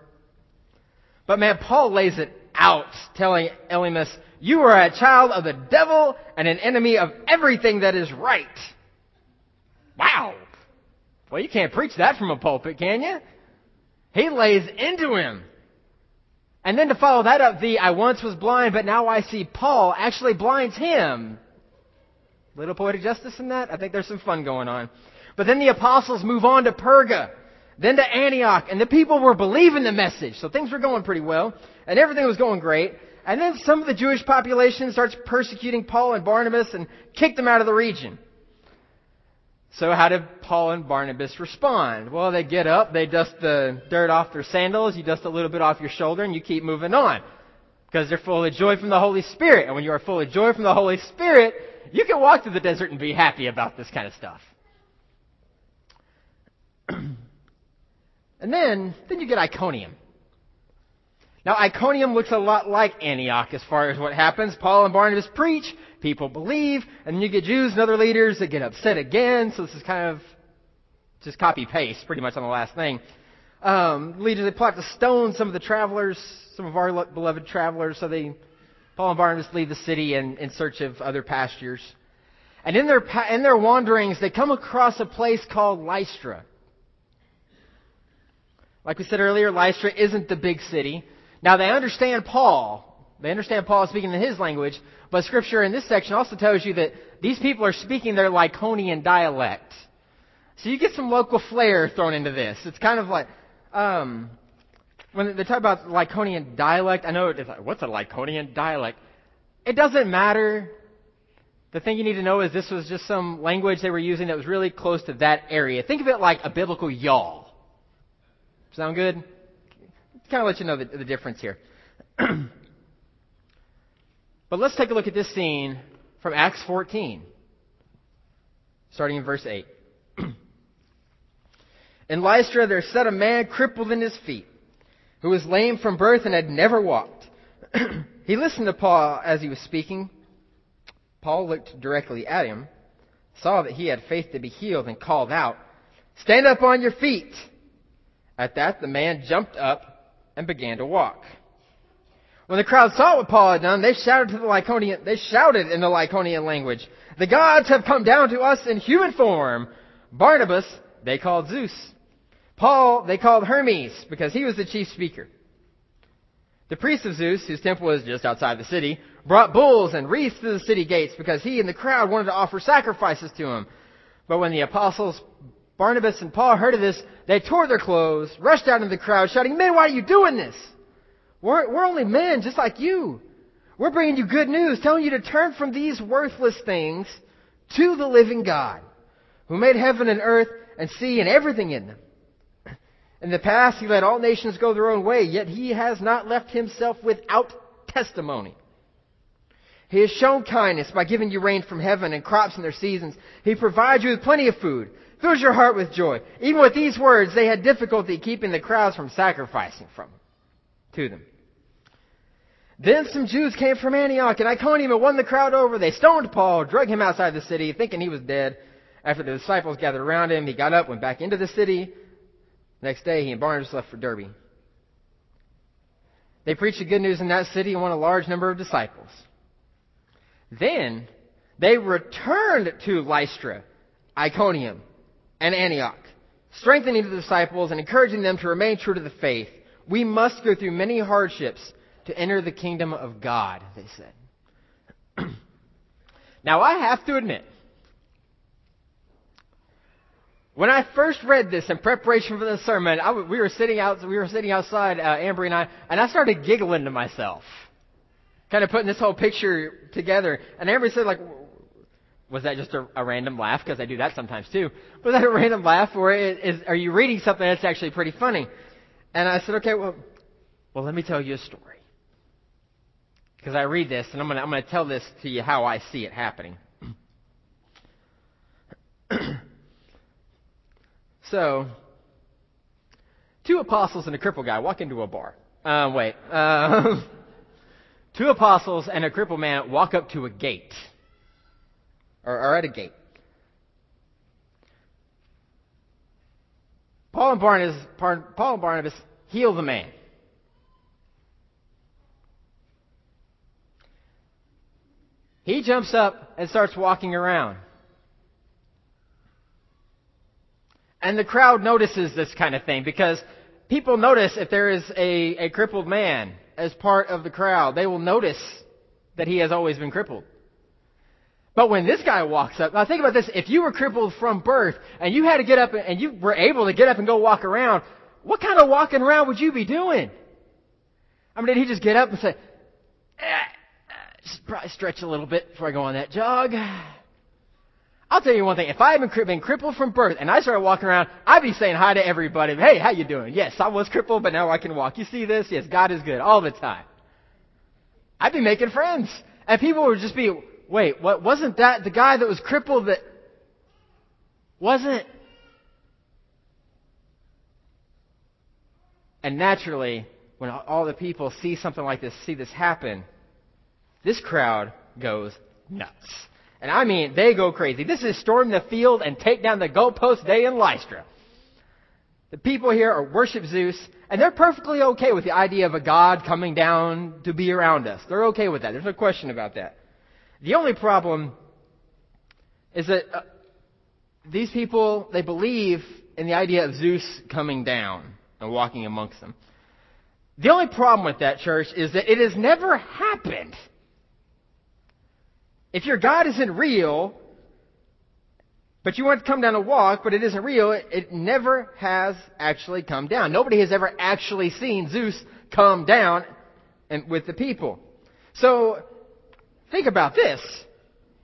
But 1.31 1.39
man, 1.39 1.59
Paul 1.59 1.93
lays 1.93 2.19
it 2.19 2.29
out, 2.53 2.93
telling 3.15 3.47
Elymas, 3.71 4.13
you 4.41 4.59
are 4.63 4.81
a 4.81 4.91
child 4.91 5.31
of 5.31 5.45
the 5.45 5.53
devil 5.53 6.17
and 6.35 6.45
an 6.45 6.59
enemy 6.59 6.97
of 6.97 7.13
everything 7.25 7.79
that 7.79 7.95
is 7.95 8.11
right. 8.11 8.45
Wow. 9.97 10.35
Well, 11.31 11.41
you 11.41 11.47
can't 11.47 11.71
preach 11.71 11.93
that 11.95 12.17
from 12.17 12.31
a 12.31 12.35
pulpit, 12.35 12.77
can 12.77 13.01
you? 13.01 13.19
He 14.13 14.29
lays 14.29 14.67
into 14.77 15.15
him. 15.15 15.43
And 16.65 16.77
then 16.77 16.89
to 16.89 16.95
follow 16.95 17.23
that 17.23 17.39
up, 17.39 17.61
the 17.61 17.79
I 17.79 17.91
once 17.91 18.21
was 18.21 18.35
blind, 18.35 18.73
but 18.73 18.83
now 18.83 19.07
I 19.07 19.21
see 19.21 19.45
Paul 19.45 19.95
actually 19.97 20.33
blinds 20.33 20.75
him. 20.75 21.39
Little 22.57 22.75
poetic 22.75 23.03
justice 23.03 23.39
in 23.39 23.47
that? 23.47 23.71
I 23.71 23.77
think 23.77 23.93
there's 23.93 24.07
some 24.07 24.19
fun 24.19 24.43
going 24.43 24.67
on. 24.67 24.89
But 25.37 25.47
then 25.47 25.59
the 25.59 25.69
apostles 25.69 26.25
move 26.25 26.43
on 26.43 26.65
to 26.65 26.73
Perga 26.73 27.31
then 27.77 27.95
to 27.95 28.03
Antioch, 28.03 28.67
and 28.69 28.79
the 28.79 28.85
people 28.85 29.19
were 29.19 29.33
believing 29.33 29.83
the 29.83 29.91
message. 29.91 30.35
So 30.37 30.49
things 30.49 30.71
were 30.71 30.79
going 30.79 31.03
pretty 31.03 31.21
well, 31.21 31.53
and 31.87 31.97
everything 31.97 32.25
was 32.25 32.37
going 32.37 32.59
great. 32.59 32.93
And 33.25 33.39
then 33.39 33.57
some 33.59 33.81
of 33.81 33.87
the 33.87 33.93
Jewish 33.93 34.25
population 34.25 34.91
starts 34.91 35.15
persecuting 35.25 35.83
Paul 35.83 36.13
and 36.15 36.25
Barnabas 36.25 36.73
and 36.73 36.87
kick 37.13 37.35
them 37.35 37.47
out 37.47 37.61
of 37.61 37.67
the 37.67 37.73
region. 37.73 38.17
So 39.73 39.93
how 39.93 40.09
did 40.09 40.23
Paul 40.41 40.71
and 40.71 40.87
Barnabas 40.87 41.39
respond? 41.39 42.11
Well, 42.11 42.31
they 42.31 42.43
get 42.43 42.67
up, 42.67 42.91
they 42.91 43.05
dust 43.05 43.35
the 43.39 43.81
dirt 43.89 44.09
off 44.09 44.33
their 44.33 44.43
sandals, 44.43 44.97
you 44.97 45.03
dust 45.03 45.23
a 45.23 45.29
little 45.29 45.49
bit 45.49 45.61
off 45.61 45.79
your 45.79 45.89
shoulder, 45.89 46.23
and 46.23 46.35
you 46.35 46.41
keep 46.41 46.63
moving 46.63 46.93
on. 46.93 47.21
Because 47.85 48.09
they're 48.09 48.17
full 48.17 48.43
of 48.43 48.53
joy 48.53 48.77
from 48.77 48.89
the 48.89 48.99
Holy 48.99 49.21
Spirit. 49.21 49.67
And 49.67 49.75
when 49.75 49.83
you 49.83 49.91
are 49.91 49.99
full 49.99 50.19
of 50.19 50.29
joy 50.29 50.53
from 50.53 50.63
the 50.63 50.73
Holy 50.73 50.97
Spirit, 50.97 51.53
you 51.91 52.05
can 52.05 52.19
walk 52.19 52.43
through 52.43 52.53
the 52.53 52.59
desert 52.59 52.89
and 52.89 52.99
be 52.99 53.13
happy 53.13 53.47
about 53.47 53.77
this 53.77 53.89
kind 53.93 54.07
of 54.07 54.13
stuff. 54.13 54.41
And 58.41 58.51
then, 58.51 58.95
then 59.07 59.19
you 59.21 59.27
get 59.27 59.37
Iconium. 59.37 59.95
Now, 61.45 61.55
Iconium 61.55 62.13
looks 62.13 62.31
a 62.31 62.37
lot 62.37 62.67
like 62.67 63.03
Antioch 63.03 63.53
as 63.53 63.63
far 63.69 63.89
as 63.89 63.99
what 63.99 64.13
happens. 64.13 64.55
Paul 64.59 64.85
and 64.85 64.93
Barnabas 64.93 65.27
preach, 65.33 65.73
people 66.01 66.27
believe, 66.27 66.83
and 67.05 67.15
then 67.15 67.21
you 67.21 67.29
get 67.29 67.45
Jews 67.45 67.71
and 67.71 67.81
other 67.81 67.97
leaders 67.97 68.39
that 68.39 68.47
get 68.47 68.61
upset 68.61 68.97
again. 68.97 69.53
So 69.55 69.65
this 69.65 69.73
is 69.75 69.83
kind 69.83 70.09
of 70.09 70.21
just 71.23 71.39
copy 71.39 71.65
paste, 71.65 72.05
pretty 72.05 72.21
much 72.21 72.35
on 72.35 72.43
the 72.43 72.49
last 72.49 72.75
thing. 72.75 72.99
Um, 73.63 74.15
leaders 74.19 74.43
they 74.43 74.55
plot 74.55 74.75
to 74.75 74.83
stone 74.95 75.33
some 75.33 75.47
of 75.47 75.53
the 75.53 75.59
travelers, 75.59 76.19
some 76.55 76.65
of 76.65 76.75
our 76.75 77.05
beloved 77.05 77.45
travelers. 77.47 77.97
So 77.99 78.07
they, 78.07 78.33
Paul 78.95 79.11
and 79.11 79.17
Barnabas 79.17 79.51
leave 79.53 79.69
the 79.69 79.75
city 79.75 80.15
in, 80.15 80.37
in 80.37 80.49
search 80.51 80.81
of 80.81 80.99
other 80.99 81.21
pastures. 81.23 81.81
And 82.63 82.75
in 82.75 82.85
their 82.85 82.99
in 83.29 83.41
their 83.41 83.57
wanderings, 83.57 84.19
they 84.19 84.29
come 84.29 84.51
across 84.51 84.99
a 84.99 85.05
place 85.05 85.43
called 85.51 85.79
Lystra. 85.79 86.43
Like 88.83 88.97
we 88.97 89.05
said 89.05 89.19
earlier, 89.19 89.51
Lystra 89.51 89.91
isn't 89.93 90.27
the 90.27 90.35
big 90.35 90.59
city. 90.61 91.03
Now 91.41 91.57
they 91.57 91.69
understand 91.69 92.25
Paul. 92.25 92.87
They 93.19 93.29
understand 93.29 93.67
Paul 93.67 93.87
speaking 93.87 94.11
in 94.11 94.21
his 94.21 94.39
language, 94.39 94.73
but 95.11 95.23
scripture 95.25 95.61
in 95.61 95.71
this 95.71 95.87
section 95.87 96.13
also 96.13 96.35
tells 96.35 96.65
you 96.65 96.73
that 96.75 96.93
these 97.21 97.37
people 97.37 97.65
are 97.65 97.73
speaking 97.73 98.15
their 98.15 98.31
Lycaonian 98.31 99.03
dialect. 99.03 99.73
So 100.57 100.69
you 100.69 100.79
get 100.79 100.93
some 100.93 101.09
local 101.11 101.41
flair 101.49 101.87
thrown 101.89 102.13
into 102.13 102.31
this. 102.31 102.57
It's 102.65 102.79
kind 102.79 102.99
of 102.99 103.07
like, 103.07 103.27
um, 103.73 104.31
when 105.13 105.35
they 105.35 105.43
talk 105.43 105.57
about 105.57 105.87
Lycaonian 105.87 106.55
dialect, 106.55 107.05
I 107.05 107.11
know 107.11 107.27
it's 107.29 107.47
like, 107.47 107.63
what's 107.63 107.83
a 107.83 107.87
Lycaonian 107.87 108.55
dialect? 108.55 108.97
It 109.65 109.73
doesn't 109.73 110.09
matter. 110.09 110.71
The 111.73 111.79
thing 111.79 111.97
you 111.97 112.03
need 112.03 112.13
to 112.13 112.23
know 112.23 112.41
is 112.41 112.51
this 112.51 112.69
was 112.71 112.87
just 112.87 113.07
some 113.07 113.41
language 113.43 113.81
they 113.81 113.91
were 113.91 113.99
using 113.99 114.27
that 114.27 114.37
was 114.37 114.47
really 114.47 114.71
close 114.71 115.03
to 115.03 115.13
that 115.13 115.43
area. 115.49 115.83
Think 115.83 116.01
of 116.01 116.07
it 116.07 116.19
like 116.19 116.39
a 116.43 116.49
biblical 116.49 116.89
y'all. 116.89 117.40
Sound 118.73 118.95
good? 118.95 119.15
Kind 120.29 120.41
of 120.41 120.45
let 120.45 120.59
you 120.59 120.65
know 120.65 120.77
the, 120.77 120.85
the 120.85 121.05
difference 121.05 121.41
here. 121.41 121.57
But 124.51 124.59
let's 124.59 124.75
take 124.75 124.89
a 124.89 124.93
look 124.93 125.07
at 125.07 125.13
this 125.13 125.33
scene 125.33 125.79
from 126.21 126.33
Acts 126.33 126.61
14, 126.67 127.23
starting 128.91 129.15
in 129.15 129.23
verse 129.23 129.45
8. 129.45 129.65
in 132.09 132.21
Lystra 132.21 132.67
there 132.67 132.81
sat 132.81 133.07
a 133.07 133.11
man 133.11 133.47
crippled 133.47 133.93
in 133.93 134.01
his 134.01 134.15
feet, 134.25 134.45
who 135.21 135.29
was 135.29 135.45
lame 135.45 135.77
from 135.77 135.95
birth 135.95 136.25
and 136.25 136.33
had 136.33 136.49
never 136.49 136.81
walked. 136.81 137.29
he 138.25 138.35
listened 138.35 138.65
to 138.65 138.73
Paul 138.73 139.21
as 139.23 139.41
he 139.41 139.47
was 139.47 139.59
speaking. 139.59 140.09
Paul 141.21 141.47
looked 141.47 141.79
directly 141.79 142.27
at 142.27 142.45
him, 142.45 142.67
saw 143.41 143.61
that 143.61 143.71
he 143.71 143.87
had 143.87 144.03
faith 144.09 144.33
to 144.33 144.39
be 144.39 144.49
healed, 144.49 144.89
and 144.89 144.99
called 144.99 145.31
out, 145.31 145.55
Stand 146.23 146.45
up 146.45 146.61
on 146.61 146.81
your 146.81 146.91
feet! 146.91 147.33
At 148.41 148.55
that, 148.55 148.81
the 148.81 148.87
man 148.87 149.23
jumped 149.27 149.55
up 149.55 150.15
and 150.35 150.47
began 150.47 150.79
to 150.79 150.85
walk. 150.85 151.21
When 152.47 152.57
the 152.57 152.63
crowd 152.63 152.91
saw 152.93 153.17
what 153.17 153.27
Paul 153.27 153.51
had 153.51 153.61
done, 153.61 153.83
they 153.83 153.93
shouted 153.93 154.29
to 154.29 154.39
the 154.39 154.47
Lycaonian, 154.47 155.05
they 155.05 155.15
shouted 155.15 155.71
in 155.71 155.79
the 155.79 155.87
Lycaonian 155.87 156.43
language, 156.43 156.87
the 157.19 157.27
gods 157.27 157.69
have 157.69 157.85
come 157.85 158.03
down 158.03 158.29
to 158.29 158.39
us 158.39 158.57
in 158.65 158.77
human 158.77 159.13
form. 159.13 159.67
Barnabas, 160.11 160.65
they 161.03 161.19
called 161.19 161.49
Zeus. 161.49 161.71
Paul, 162.57 163.03
they 163.03 163.19
called 163.19 163.43
Hermes, 163.43 163.93
because 164.09 164.33
he 164.33 164.43
was 164.43 164.55
the 164.55 164.65
chief 164.65 164.87
speaker. 164.87 165.27
The 166.69 166.77
priest 166.77 167.05
of 167.05 167.13
Zeus, 167.17 167.45
whose 167.45 167.61
temple 167.61 167.85
was 167.85 168.03
just 168.03 168.25
outside 168.25 168.57
the 168.57 168.65
city, 168.65 168.99
brought 169.23 169.53
bulls 169.53 169.93
and 169.93 170.09
wreaths 170.09 170.39
to 170.39 170.53
the 170.53 170.59
city 170.61 170.85
gates 170.85 171.13
because 171.15 171.43
he 171.43 171.59
and 171.59 171.69
the 171.69 171.75
crowd 171.75 172.09
wanted 172.09 172.25
to 172.25 172.33
offer 172.33 172.59
sacrifices 172.59 173.31
to 173.37 173.45
him. 173.45 173.67
But 174.27 174.39
when 174.39 174.51
the 174.51 174.61
apostles 174.61 175.21
Barnabas 175.81 176.21
and 176.21 176.31
Paul 176.31 176.57
heard 176.57 176.75
of 176.75 176.79
this, 176.79 177.01
they 177.27 177.39
tore 177.39 177.67
their 177.67 177.79
clothes, 177.79 178.29
rushed 178.39 178.67
out 178.67 178.81
into 178.81 178.89
the 178.89 179.01
crowd, 179.01 179.29
shouting, 179.29 179.57
Men, 179.57 179.75
why 179.75 179.85
are 179.85 179.89
you 179.89 180.01
doing 180.01 180.37
this? 180.37 180.55
We're, 181.41 181.71
we're 181.71 181.85
only 181.85 182.03
men, 182.03 182.41
just 182.41 182.57
like 182.57 182.79
you. 182.79 183.21
We're 183.77 183.91
bringing 183.91 184.17
you 184.17 184.27
good 184.27 184.47
news, 184.47 184.79
telling 184.81 185.03
you 185.03 185.11
to 185.11 185.21
turn 185.21 185.53
from 185.53 185.73
these 185.73 185.99
worthless 185.99 186.59
things 186.65 187.07
to 187.77 187.95
the 187.95 188.07
living 188.07 188.43
God, 188.43 188.81
who 189.47 189.57
made 189.57 189.75
heaven 189.75 190.07
and 190.07 190.19
earth 190.21 190.49
and 190.77 190.89
sea 190.91 191.19
and 191.19 191.27
everything 191.27 191.71
in 191.71 191.87
them. 191.87 191.97
In 193.21 193.31
the 193.31 193.39
past, 193.39 193.77
he 193.77 193.87
let 193.87 194.03
all 194.03 194.19
nations 194.19 194.57
go 194.57 194.73
their 194.73 194.89
own 194.89 195.03
way, 195.03 195.21
yet 195.23 195.47
he 195.47 195.69
has 195.69 196.01
not 196.01 196.27
left 196.27 196.49
himself 196.49 196.97
without 197.03 197.53
testimony. 197.87 198.55
He 199.89 199.99
has 199.99 200.09
shown 200.11 200.43
kindness 200.43 200.89
by 200.91 201.03
giving 201.03 201.31
you 201.31 201.41
rain 201.41 201.63
from 201.63 201.79
heaven 201.79 202.13
and 202.13 202.23
crops 202.23 202.55
in 202.55 202.61
their 202.63 202.71
seasons. 202.71 203.15
He 203.43 203.55
provides 203.55 204.03
you 204.03 204.11
with 204.11 204.21
plenty 204.21 204.47
of 204.47 204.55
food 204.57 204.89
fills 205.21 205.41
your 205.41 205.53
heart 205.53 205.75
with 205.75 205.93
joy. 205.93 206.21
Even 206.39 206.61
with 206.61 206.73
these 206.73 206.97
words, 206.97 207.33
they 207.33 207.45
had 207.45 207.63
difficulty 207.63 208.17
keeping 208.17 208.51
the 208.51 208.59
crowds 208.59 208.95
from 208.95 209.09
sacrificing 209.09 209.87
from 209.95 210.09
to 210.93 211.09
them. 211.09 211.21
Then 212.79 213.05
some 213.11 213.27
Jews 213.27 213.55
came 213.55 213.75
from 213.75 213.93
Antioch 213.93 214.39
and 214.39 214.49
Iconium 214.49 214.91
and 214.91 215.01
won 215.01 215.15
the 215.15 215.23
crowd 215.23 215.53
over. 215.53 215.77
They 215.77 215.91
stoned 215.91 216.31
Paul, 216.31 216.65
drug 216.65 216.87
him 216.87 217.01
outside 217.01 217.33
the 217.33 217.41
city, 217.41 217.71
thinking 217.73 218.01
he 218.01 218.09
was 218.09 218.21
dead. 218.21 218.57
After 219.03 219.23
the 219.23 219.37
disciples 219.37 219.77
gathered 219.77 220.01
around 220.01 220.31
him, 220.31 220.47
he 220.47 220.53
got 220.53 220.73
up, 220.73 220.89
went 220.89 221.01
back 221.01 221.21
into 221.21 221.37
the 221.37 221.47
city. 221.47 221.93
Next 222.81 223.03
day, 223.03 223.23
he 223.23 223.31
and 223.31 223.39
Barnabas 223.39 223.71
left 223.71 223.89
for 223.89 223.97
Derbe. 223.97 224.31
They 226.43 226.55
preached 226.55 226.79
the 226.79 226.85
good 226.85 227.01
news 227.01 227.21
in 227.21 227.27
that 227.27 227.47
city 227.47 227.73
and 227.73 227.81
won 227.81 227.91
a 227.91 227.97
large 227.97 228.27
number 228.27 228.49
of 228.49 228.57
disciples. 228.57 229.09
Then 230.51 231.07
they 231.59 231.77
returned 231.77 232.73
to 232.85 233.01
Lystra, 233.01 233.63
Iconium, 234.17 234.81
and 235.41 235.55
Antioch, 235.55 235.97
strengthening 236.59 237.09
the 237.09 237.15
disciples 237.17 237.71
and 237.71 237.79
encouraging 237.79 238.21
them 238.21 238.37
to 238.37 238.47
remain 238.47 238.77
true 238.77 238.93
to 238.93 239.01
the 239.01 239.11
faith. 239.19 239.49
We 239.89 240.03
must 240.03 240.43
go 240.43 240.55
through 240.55 240.71
many 240.71 240.99
hardships 240.99 241.59
to 242.05 242.17
enter 242.17 242.41
the 242.41 242.51
kingdom 242.51 242.93
of 242.93 243.19
God, 243.19 243.63
they 243.75 243.85
said. 243.97 244.13
now, 246.43 246.61
I 246.61 246.77
have 246.77 247.03
to 247.07 247.17
admit, 247.17 247.43
when 250.53 250.69
I 250.69 250.85
first 250.93 251.23
read 251.23 251.49
this 251.49 251.67
in 251.69 251.79
preparation 251.79 252.37
for 252.37 252.45
the 252.45 252.59
sermon, 252.59 252.99
we 253.27 253.39
were 253.39 253.49
sitting 253.49 253.79
out, 253.79 254.07
we 254.07 254.17
were 254.17 254.27
sitting 254.27 254.51
outside, 254.51 254.99
uh, 254.99 255.03
Amber 255.03 255.45
and 255.45 255.55
I, 255.55 255.67
and 255.89 255.99
I 255.99 256.07
started 256.07 256.45
giggling 256.45 256.85
to 256.85 256.91
myself, 256.91 257.41
kind 258.51 258.63
of 258.63 258.69
putting 258.69 258.87
this 258.87 258.99
whole 258.99 259.15
picture 259.15 259.89
together. 259.93 260.39
And 260.59 260.69
Amber 260.69 260.89
said, 260.91 261.07
like, 261.07 261.19
was 262.31 262.43
that 262.43 262.55
just 262.55 262.73
a, 262.73 262.87
a 262.95 263.03
random 263.03 263.37
laugh? 263.37 263.61
Because 263.63 263.79
I 263.79 263.85
do 263.85 263.97
that 263.97 264.15
sometimes 264.15 264.47
too. 264.51 264.69
Was 265.03 265.13
that 265.13 265.23
a 265.23 265.29
random 265.29 265.63
laugh, 265.63 265.89
or 265.95 266.13
is, 266.13 266.61
are 266.65 266.75
you 266.75 266.91
reading 266.93 267.19
something 267.19 267.45
that's 267.45 267.63
actually 267.63 267.91
pretty 267.91 268.11
funny? 268.11 268.47
And 269.13 269.27
I 269.27 269.41
said, 269.41 269.55
okay, 269.55 269.73
well, 269.73 269.95
well, 270.73 270.85
let 270.85 270.95
me 270.95 271.03
tell 271.03 271.19
you 271.21 271.33
a 271.33 271.37
story. 271.37 271.79
Because 273.35 273.53
I 273.55 273.63
read 273.63 273.89
this, 273.89 274.07
and 274.13 274.21
I'm 274.21 274.27
going 274.27 274.37
to 274.37 274.43
I'm 274.43 274.49
going 274.49 274.63
to 274.63 274.69
tell 274.69 274.85
this 274.85 275.03
to 275.23 275.29
you 275.29 275.41
how 275.41 275.65
I 275.65 275.79
see 275.91 276.05
it 276.05 276.13
happening. 276.13 276.57
so, 281.29 281.67
two 283.43 283.57
apostles 283.57 284.05
and 284.07 284.15
a 284.15 284.19
crippled 284.19 284.45
guy 284.45 284.59
walk 284.59 284.79
into 284.79 285.01
a 285.01 285.07
bar. 285.07 285.35
Uh, 285.65 285.91
wait. 285.93 286.15
Uh, 286.31 287.01
two 288.17 288.29
apostles 288.29 288.87
and 288.91 289.03
a 289.03 289.09
crippled 289.09 289.39
man 289.39 289.69
walk 289.69 289.93
up 289.95 290.11
to 290.11 290.25
a 290.25 290.29
gate 290.29 290.73
or 292.23 292.37
are 292.37 292.57
at 292.57 292.65
a 292.65 292.69
gate. 292.69 292.93
Paul 297.11 297.33
and 297.33 297.41
Barnabas, 297.41 297.85
Paul 297.97 298.53
and 298.53 298.61
Barnabas 298.61 298.93
heal 299.27 299.53
the 299.53 299.61
man. 299.61 299.89
He 305.43 305.63
jumps 305.63 305.93
up 305.93 306.33
and 306.37 306.49
starts 306.49 306.77
walking 306.77 307.15
around. 307.15 307.57
And 311.01 311.17
the 311.17 311.25
crowd 311.25 311.61
notices 311.61 312.15
this 312.15 312.33
kind 312.35 312.53
of 312.53 312.63
thing 312.63 312.83
because 312.83 313.21
people 313.67 313.97
notice 313.97 314.33
if 314.37 314.49
there 314.49 314.69
is 314.69 314.83
a, 314.95 315.45
a 315.45 315.49
crippled 315.49 315.87
man 315.87 316.33
as 316.57 316.73
part 316.75 317.07
of 317.07 317.23
the 317.23 317.31
crowd. 317.31 317.75
They 317.75 317.87
will 317.87 317.99
notice 317.99 318.41
that 319.17 319.27
he 319.27 319.37
has 319.37 319.51
always 319.51 319.79
been 319.79 319.89
crippled. 319.89 320.23
But 321.53 321.69
when 321.69 321.85
this 321.85 322.01
guy 322.03 322.23
walks 322.23 322.59
up, 322.59 322.73
now 322.73 322.85
think 322.85 323.01
about 323.01 323.13
this. 323.13 323.29
If 323.33 323.49
you 323.49 323.61
were 323.61 323.73
crippled 323.73 324.13
from 324.19 324.39
birth 324.39 324.75
and 324.99 325.13
you 325.13 325.25
had 325.25 325.37
to 325.37 325.43
get 325.43 325.59
up 325.59 325.73
and 325.73 325.99
you 325.99 326.13
were 326.13 326.33
able 326.33 326.65
to 326.65 326.73
get 326.73 326.87
up 326.87 326.97
and 326.97 327.05
go 327.05 327.17
walk 327.17 327.43
around, 327.43 327.83
what 328.23 328.39
kind 328.39 328.59
of 328.59 328.69
walking 328.69 329.01
around 329.01 329.27
would 329.27 329.39
you 329.39 329.51
be 329.51 329.65
doing? 329.65 330.11
I 331.35 331.41
mean, 331.41 331.47
did 331.47 331.57
he 331.57 331.65
just 331.65 331.81
get 331.81 331.95
up 331.95 332.09
and 332.09 332.19
say, 332.19 332.35
eh, 333.19 333.23
just 334.23 334.45
probably 334.45 334.69
stretch 334.69 335.01
a 335.01 335.07
little 335.07 335.25
bit 335.25 335.51
before 335.51 335.67
I 335.67 335.71
go 335.71 335.81
on 335.81 335.93
that 335.95 336.11
jog? 336.11 336.53
I'll 338.09 338.21
tell 338.21 338.33
you 338.33 338.43
one 338.43 338.57
thing. 338.57 338.69
If 338.69 338.81
I 338.81 338.91
had 338.91 339.01
been, 339.01 339.25
been 339.25 339.39
crippled 339.39 339.77
from 339.77 339.91
birth 339.91 340.17
and 340.19 340.29
I 340.29 340.41
started 340.41 340.61
walking 340.61 340.85
around, 340.85 341.09
I'd 341.25 341.41
be 341.41 341.53
saying 341.53 341.75
hi 341.75 341.93
to 341.93 342.05
everybody. 342.05 342.55
Hey, 342.55 342.77
how 342.77 342.91
you 342.91 343.05
doing? 343.05 343.33
Yes, 343.33 343.55
I 343.59 343.69
was 343.69 343.87
crippled, 343.89 344.23
but 344.23 344.33
now 344.33 344.49
I 344.49 344.57
can 344.57 344.75
walk. 344.75 344.97
You 344.97 345.05
see 345.05 345.25
this? 345.25 345.47
Yes, 345.49 345.65
God 345.67 345.91
is 345.91 346.01
good 346.01 346.19
all 346.19 346.41
the 346.41 346.51
time. 346.51 346.83
I'd 348.19 348.33
be 348.33 348.41
making 348.41 348.69
friends. 348.69 349.09
And 349.47 349.59
people 349.59 349.85
would 349.85 349.99
just 349.99 350.15
be, 350.15 350.29
wait, 350.71 351.01
what 351.01 351.21
wasn't 351.21 351.57
that 351.57 351.83
the 351.83 351.91
guy 351.91 352.17
that 352.17 352.27
was 352.27 352.39
crippled 352.39 352.87
that 352.87 352.99
wasn't 354.59 355.05
And 359.23 359.37
naturally, 359.37 360.07
when 360.37 360.49
all 360.49 360.85
the 360.85 360.93
people 360.93 361.31
see 361.41 361.55
something 361.55 361.83
like 361.83 362.01
this, 362.01 362.13
see 362.25 362.33
this 362.33 362.51
happen, 362.51 363.03
this 364.03 364.19
crowd 364.19 364.73
goes 364.99 365.33
nuts. 365.69 365.93
And 366.61 366.71
I 366.71 366.83
mean, 366.85 367.15
they 367.15 367.33
go 367.35 367.51
crazy. 367.51 367.83
This 367.83 368.03
is 368.03 368.19
storm 368.19 368.49
the 368.49 368.61
field 368.61 369.01
and 369.01 369.17
take 369.17 369.43
down 369.43 369.59
the 369.59 369.69
goalpost 369.69 370.25
day 370.25 370.45
in 370.45 370.57
Lystra. 370.57 371.05
The 372.31 372.37
people 372.37 372.71
here 372.71 372.91
are 372.91 373.03
worship 373.03 373.45
Zeus, 373.45 373.77
and 374.09 374.19
they're 374.19 374.31
perfectly 374.31 374.81
okay 374.81 375.11
with 375.11 375.23
the 375.23 375.31
idea 375.31 375.65
of 375.65 375.73
a 375.73 375.81
god 375.81 376.23
coming 376.25 376.55
down 376.55 377.21
to 377.25 377.33
be 377.33 377.51
around 377.51 377.87
us. 377.87 378.01
They're 378.07 378.25
okay 378.27 378.47
with 378.47 378.61
that. 378.61 378.71
There's 378.71 378.85
no 378.85 378.93
question 378.93 379.29
about 379.29 379.55
that. 379.55 379.77
The 380.41 380.55
only 380.55 380.73
problem 380.73 381.33
is 382.73 382.87
that 382.87 383.03
uh, 383.13 383.21
these 384.29 384.49
people, 384.51 385.09
they 385.13 385.21
believe 385.21 385.83
in 386.17 386.27
the 386.27 386.33
idea 386.33 386.65
of 386.65 386.75
Zeus 386.75 387.21
coming 387.29 387.63
down 387.63 388.13
and 388.39 388.51
walking 388.51 388.85
amongst 388.85 389.19
them. 389.21 389.35
The 390.37 390.49
only 390.49 390.67
problem 390.67 391.05
with 391.05 391.19
that, 391.19 391.39
church, 391.39 391.67
is 391.75 391.93
that 391.93 392.11
it 392.11 392.17
has 392.17 392.35
never 392.35 392.77
happened. 392.77 393.55
If 395.73 395.85
your 395.85 395.97
God 395.97 396.27
isn't 396.27 396.51
real, 396.55 397.13
but 398.83 398.97
you 398.97 399.05
want 399.05 399.19
to 399.19 399.25
come 399.25 399.41
down 399.41 399.53
a 399.53 399.61
walk, 399.61 400.01
but 400.03 400.13
it 400.13 400.23
isn't 400.23 400.43
real, 400.43 400.71
it, 400.71 400.85
it 400.91 401.11
never 401.11 401.69
has 401.77 402.15
actually 402.39 402.81
come 402.81 403.07
down. 403.07 403.31
Nobody 403.31 403.59
has 403.59 403.71
ever 403.71 403.91
actually 403.99 404.49
seen 404.49 404.89
Zeus 404.89 405.21
come 405.51 405.85
down 405.85 406.25
and, 406.89 407.07
with 407.07 407.27
the 407.27 407.33
people. 407.33 407.79
So 408.33 408.83
Think 409.71 409.87
about 409.87 410.13
this. 410.15 410.41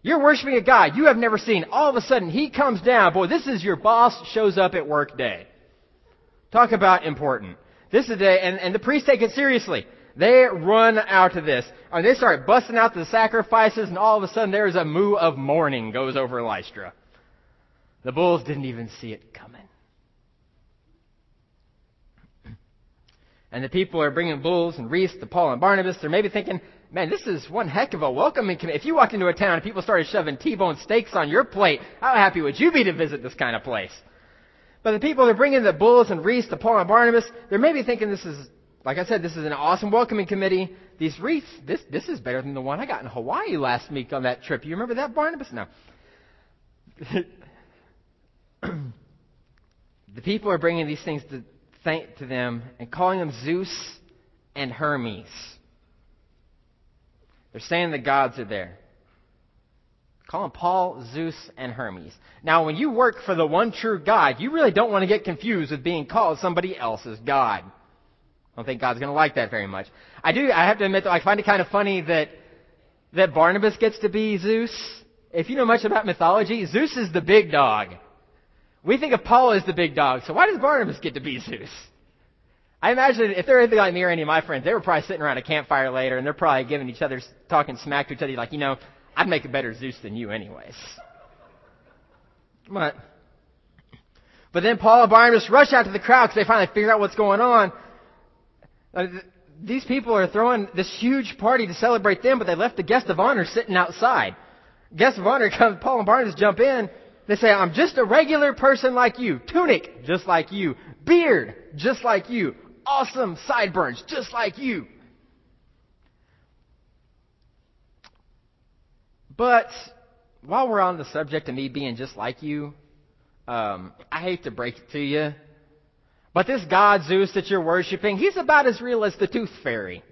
You're 0.02 0.24
worshiping 0.24 0.56
a 0.56 0.62
God 0.62 0.96
you 0.96 1.06
have 1.06 1.18
never 1.18 1.38
seen. 1.38 1.66
All 1.72 1.90
of 1.90 1.96
a 1.96 2.02
sudden, 2.02 2.30
He 2.30 2.50
comes 2.50 2.82
down. 2.82 3.14
Boy, 3.14 3.28
this 3.28 3.46
is 3.46 3.64
your 3.64 3.76
boss 3.76 4.14
shows 4.32 4.58
up 4.58 4.74
at 4.74 4.88
work 4.88 5.18
day. 5.18 5.48
Talk 6.52 6.72
about 6.72 7.06
important. 7.06 7.58
This 7.92 8.06
is 8.06 8.12
a 8.12 8.16
day, 8.16 8.40
and, 8.42 8.58
and 8.60 8.74
the 8.74 8.80
priests 8.80 9.08
take 9.08 9.22
it 9.22 9.32
seriously. 9.32 9.86
They 10.16 10.46
run 10.52 10.98
out 10.98 11.34
to 11.34 11.42
this. 11.42 11.66
And 11.92 12.06
they 12.06 12.16
start 12.16 12.48
busting 12.48 12.78
out 12.78 12.94
the 12.94 13.06
sacrifices, 13.06 13.90
and 13.90 13.98
all 13.98 14.18
of 14.18 14.24
a 14.24 14.34
sudden 14.34 14.52
there's 14.52 14.76
a 14.76 14.86
moo 14.86 15.16
of 15.16 15.38
mourning 15.38 15.92
goes 15.92 16.16
over 16.16 16.42
Lystra. 16.42 16.94
The 18.04 18.12
bulls 18.12 18.44
didn't 18.44 18.66
even 18.66 18.90
see 19.02 19.12
it 19.12 19.34
coming. 19.34 19.67
And 23.58 23.64
the 23.64 23.70
people 23.70 24.04
are 24.04 24.12
bringing 24.12 24.40
bulls 24.44 24.78
and 24.78 24.92
wreaths 24.92 25.16
to 25.20 25.26
Paul 25.26 25.52
and 25.52 25.60
Barnabas. 25.60 25.98
They're 26.00 26.12
maybe 26.12 26.30
thinking, 26.30 26.62
man, 26.92 27.10
this 27.10 27.26
is 27.26 27.50
one 27.50 27.68
heck 27.68 27.96
of 27.96 28.04
a 28.04 28.12
welcoming 28.12 28.56
committee. 28.56 28.78
If 28.78 28.86
you 28.86 28.94
walked 28.94 29.16
into 29.16 29.26
a 29.26 29.34
town 29.34 29.56
and 29.56 29.64
people 29.64 29.82
started 29.82 30.06
shoving 30.06 30.38
T-bone 30.38 30.78
steaks 30.84 31.16
on 31.16 31.28
your 31.28 31.44
plate, 31.44 31.80
how 32.00 32.14
happy 32.14 32.40
would 32.40 32.60
you 32.60 32.72
be 32.72 32.84
to 32.84 32.94
visit 32.94 33.24
this 33.24 33.34
kind 33.34 33.56
of 33.56 33.64
place? 33.64 33.90
But 34.84 34.92
the 34.92 35.00
people 35.00 35.26
that 35.26 35.32
are 35.32 35.34
bringing 35.34 35.64
the 35.64 35.74
bulls 35.74 36.12
and 36.12 36.24
wreaths 36.24 36.48
to 36.50 36.58
Paul 36.58 36.78
and 36.78 36.88
Barnabas, 36.88 37.26
they're 37.50 37.58
maybe 37.58 37.82
thinking 37.82 38.12
this 38.12 38.26
is, 38.26 38.48
like 38.86 39.00
I 39.00 39.06
said, 39.06 39.24
this 39.24 39.36
is 39.36 39.44
an 39.44 39.54
awesome 39.54 39.90
welcoming 39.90 40.28
committee. 40.28 40.76
These 41.00 41.20
wreaths, 41.20 41.48
this, 41.66 41.82
this 41.92 42.08
is 42.10 42.20
better 42.20 42.44
than 42.44 42.54
the 42.54 42.62
one 42.62 42.80
I 42.80 42.86
got 42.86 43.02
in 43.02 43.08
Hawaii 43.08 43.58
last 43.58 43.92
week 43.92 44.14
on 44.14 44.22
that 44.22 44.44
trip. 44.44 44.66
You 44.66 44.74
remember 44.74 44.94
that, 44.94 45.16
Barnabas? 45.16 45.48
No. 45.52 45.66
the 48.62 50.22
people 50.22 50.52
are 50.52 50.60
bringing 50.60 50.86
these 50.86 51.02
things 51.04 51.24
to 51.32 51.42
to 52.18 52.26
them 52.26 52.64
and 52.80 52.92
calling 52.92 53.20
them 53.20 53.32
Zeus 53.44 53.74
and 54.56 54.72
Hermes. 54.72 55.28
They're 57.52 57.62
saying 57.62 57.92
the 57.92 58.00
gods 58.00 58.38
are 58.40 58.46
there. 58.46 58.78
Call 60.28 60.42
them 60.42 60.52
Paul, 60.52 61.06
Zeus, 61.14 61.36
and 61.58 61.72
Hermes. 61.72 62.14
Now, 62.44 62.66
when 62.66 62.76
you 62.76 62.92
work 62.92 63.16
for 63.26 63.34
the 63.34 63.48
one 63.48 63.72
true 63.72 64.00
God, 64.00 64.36
you 64.40 64.52
really 64.52 64.72
don't 64.72 64.92
want 64.92 65.04
to 65.04 65.08
get 65.08 65.24
confused 65.24 65.72
with 65.72 65.84
being 65.84 66.06
called 66.06 66.40
somebody 66.40 66.78
else's 66.78 67.18
God. 67.26 67.64
I 67.64 68.56
don't 68.58 68.66
think 68.66 68.82
God's 68.82 69.00
going 69.00 69.10
to 69.10 69.16
like 69.16 69.36
that 69.36 69.50
very 69.50 69.68
much. 69.68 69.88
I 70.24 70.34
do. 70.34 70.52
I 70.52 70.68
have 70.68 70.80
to 70.80 70.86
admit, 70.86 71.06
though, 71.06 71.12
I 71.12 71.24
find 71.24 71.40
it 71.40 71.46
kind 71.46 71.62
of 71.62 71.70
funny 71.70 72.02
that 72.02 72.30
that 73.14 73.34
Barnabas 73.34 73.78
gets 73.78 73.98
to 74.00 74.10
be 74.10 74.38
Zeus. 74.38 74.76
If 75.32 75.50
you 75.50 75.56
know 75.56 75.66
much 75.66 75.86
about 75.86 76.06
mythology, 76.06 76.66
Zeus 76.66 76.98
is 76.98 77.14
the 77.14 77.22
big 77.22 77.52
dog. 77.52 77.90
We 78.88 78.98
think 78.98 79.12
of 79.14 79.26
Paul 79.26 79.52
as 79.52 79.66
the 79.66 79.74
big 79.74 79.96
dog, 79.96 80.22
so 80.26 80.34
why 80.34 80.48
does 80.48 80.60
Barnabas 80.60 80.98
get 81.00 81.16
to 81.16 81.20
be 81.20 81.40
Zeus? 81.46 81.70
I 82.82 82.92
imagine 82.92 83.32
if 83.32 83.46
they're 83.46 83.60
anything 83.60 83.80
like 83.80 83.94
me 83.94 84.02
or 84.04 84.10
any 84.10 84.22
of 84.22 84.28
my 84.28 84.40
friends, 84.40 84.64
they 84.64 84.74
were 84.74 84.80
probably 84.80 85.06
sitting 85.06 85.22
around 85.22 85.38
a 85.38 85.42
campfire 85.42 85.92
later 85.92 86.18
and 86.18 86.26
they're 86.26 86.34
probably 86.34 86.64
giving 86.64 86.88
each 86.88 87.02
other, 87.02 87.20
talking 87.50 87.76
smack 87.84 88.08
to 88.08 88.14
each 88.14 88.22
other, 88.22 88.32
like, 88.34 88.54
you 88.54 88.60
know, 88.60 88.78
I'd 89.16 89.28
make 89.28 89.44
a 89.46 89.50
better 89.50 89.74
Zeus 89.74 89.98
than 90.02 90.16
you 90.16 90.30
anyways. 90.32 90.76
But, 92.70 92.96
but 94.54 94.64
then 94.64 94.78
Paul 94.78 95.02
and 95.02 95.10
Barnabas 95.10 95.50
rush 95.50 95.74
out 95.74 95.84
to 95.84 95.92
the 95.92 96.00
crowd 96.00 96.28
because 96.28 96.36
they 96.36 96.48
finally 96.48 96.72
figure 96.74 96.94
out 96.94 97.00
what's 97.00 97.16
going 97.16 97.42
on. 97.42 97.74
Uh, 98.94 99.08
these 99.62 99.84
people 99.84 100.16
are 100.16 100.28
throwing 100.28 100.68
this 100.76 100.96
huge 101.00 101.36
party 101.40 101.68
to 101.68 101.74
celebrate 101.74 102.22
them, 102.22 102.38
but 102.38 102.46
they 102.46 102.56
left 102.56 102.78
the 102.78 102.84
guest 102.84 103.08
of 103.08 103.20
honor 103.20 103.44
sitting 103.46 103.76
outside. 103.76 104.36
Guest 104.96 105.18
of 105.18 105.28
honor 105.28 105.50
comes, 105.58 105.78
Paul 105.82 105.98
and 105.98 106.06
Barnabas 106.06 106.36
jump 106.36 106.60
in. 106.60 106.90
They 107.28 107.36
say, 107.36 107.50
I'm 107.50 107.74
just 107.74 107.98
a 107.98 108.06
regular 108.06 108.54
person 108.54 108.96
like 108.96 109.20
you. 109.20 109.40
Tunic, 109.52 110.06
just 110.06 110.26
like 110.28 110.52
you. 110.52 110.76
Beard, 111.06 111.56
just 111.76 112.04
like 112.04 112.30
you. 112.30 112.56
Awesome 112.86 113.38
sideburns, 113.46 114.02
just 114.08 114.32
like 114.32 114.58
you. 114.58 114.88
But 119.36 119.68
while 120.42 120.70
we're 120.70 120.80
on 120.80 120.98
the 120.98 121.06
subject 121.06 121.50
of 121.50 121.56
me 121.56 121.68
being 121.68 121.98
just 121.98 122.16
like 122.16 122.42
you, 122.42 122.74
um, 123.48 123.94
I 124.12 124.22
hate 124.22 124.44
to 124.44 124.52
break 124.52 124.78
it 124.78 124.92
to 124.92 125.00
you, 125.00 125.34
but 126.34 126.48
this 126.48 126.64
God 126.70 127.04
Zeus 127.04 127.34
that 127.34 127.48
you're 127.50 127.64
worshiping, 127.64 128.18
he's 128.18 128.38
about 128.38 128.68
as 128.68 128.82
real 128.82 129.04
as 129.04 129.16
the 129.18 129.28
tooth 129.28 129.50
fairy. 129.64 130.04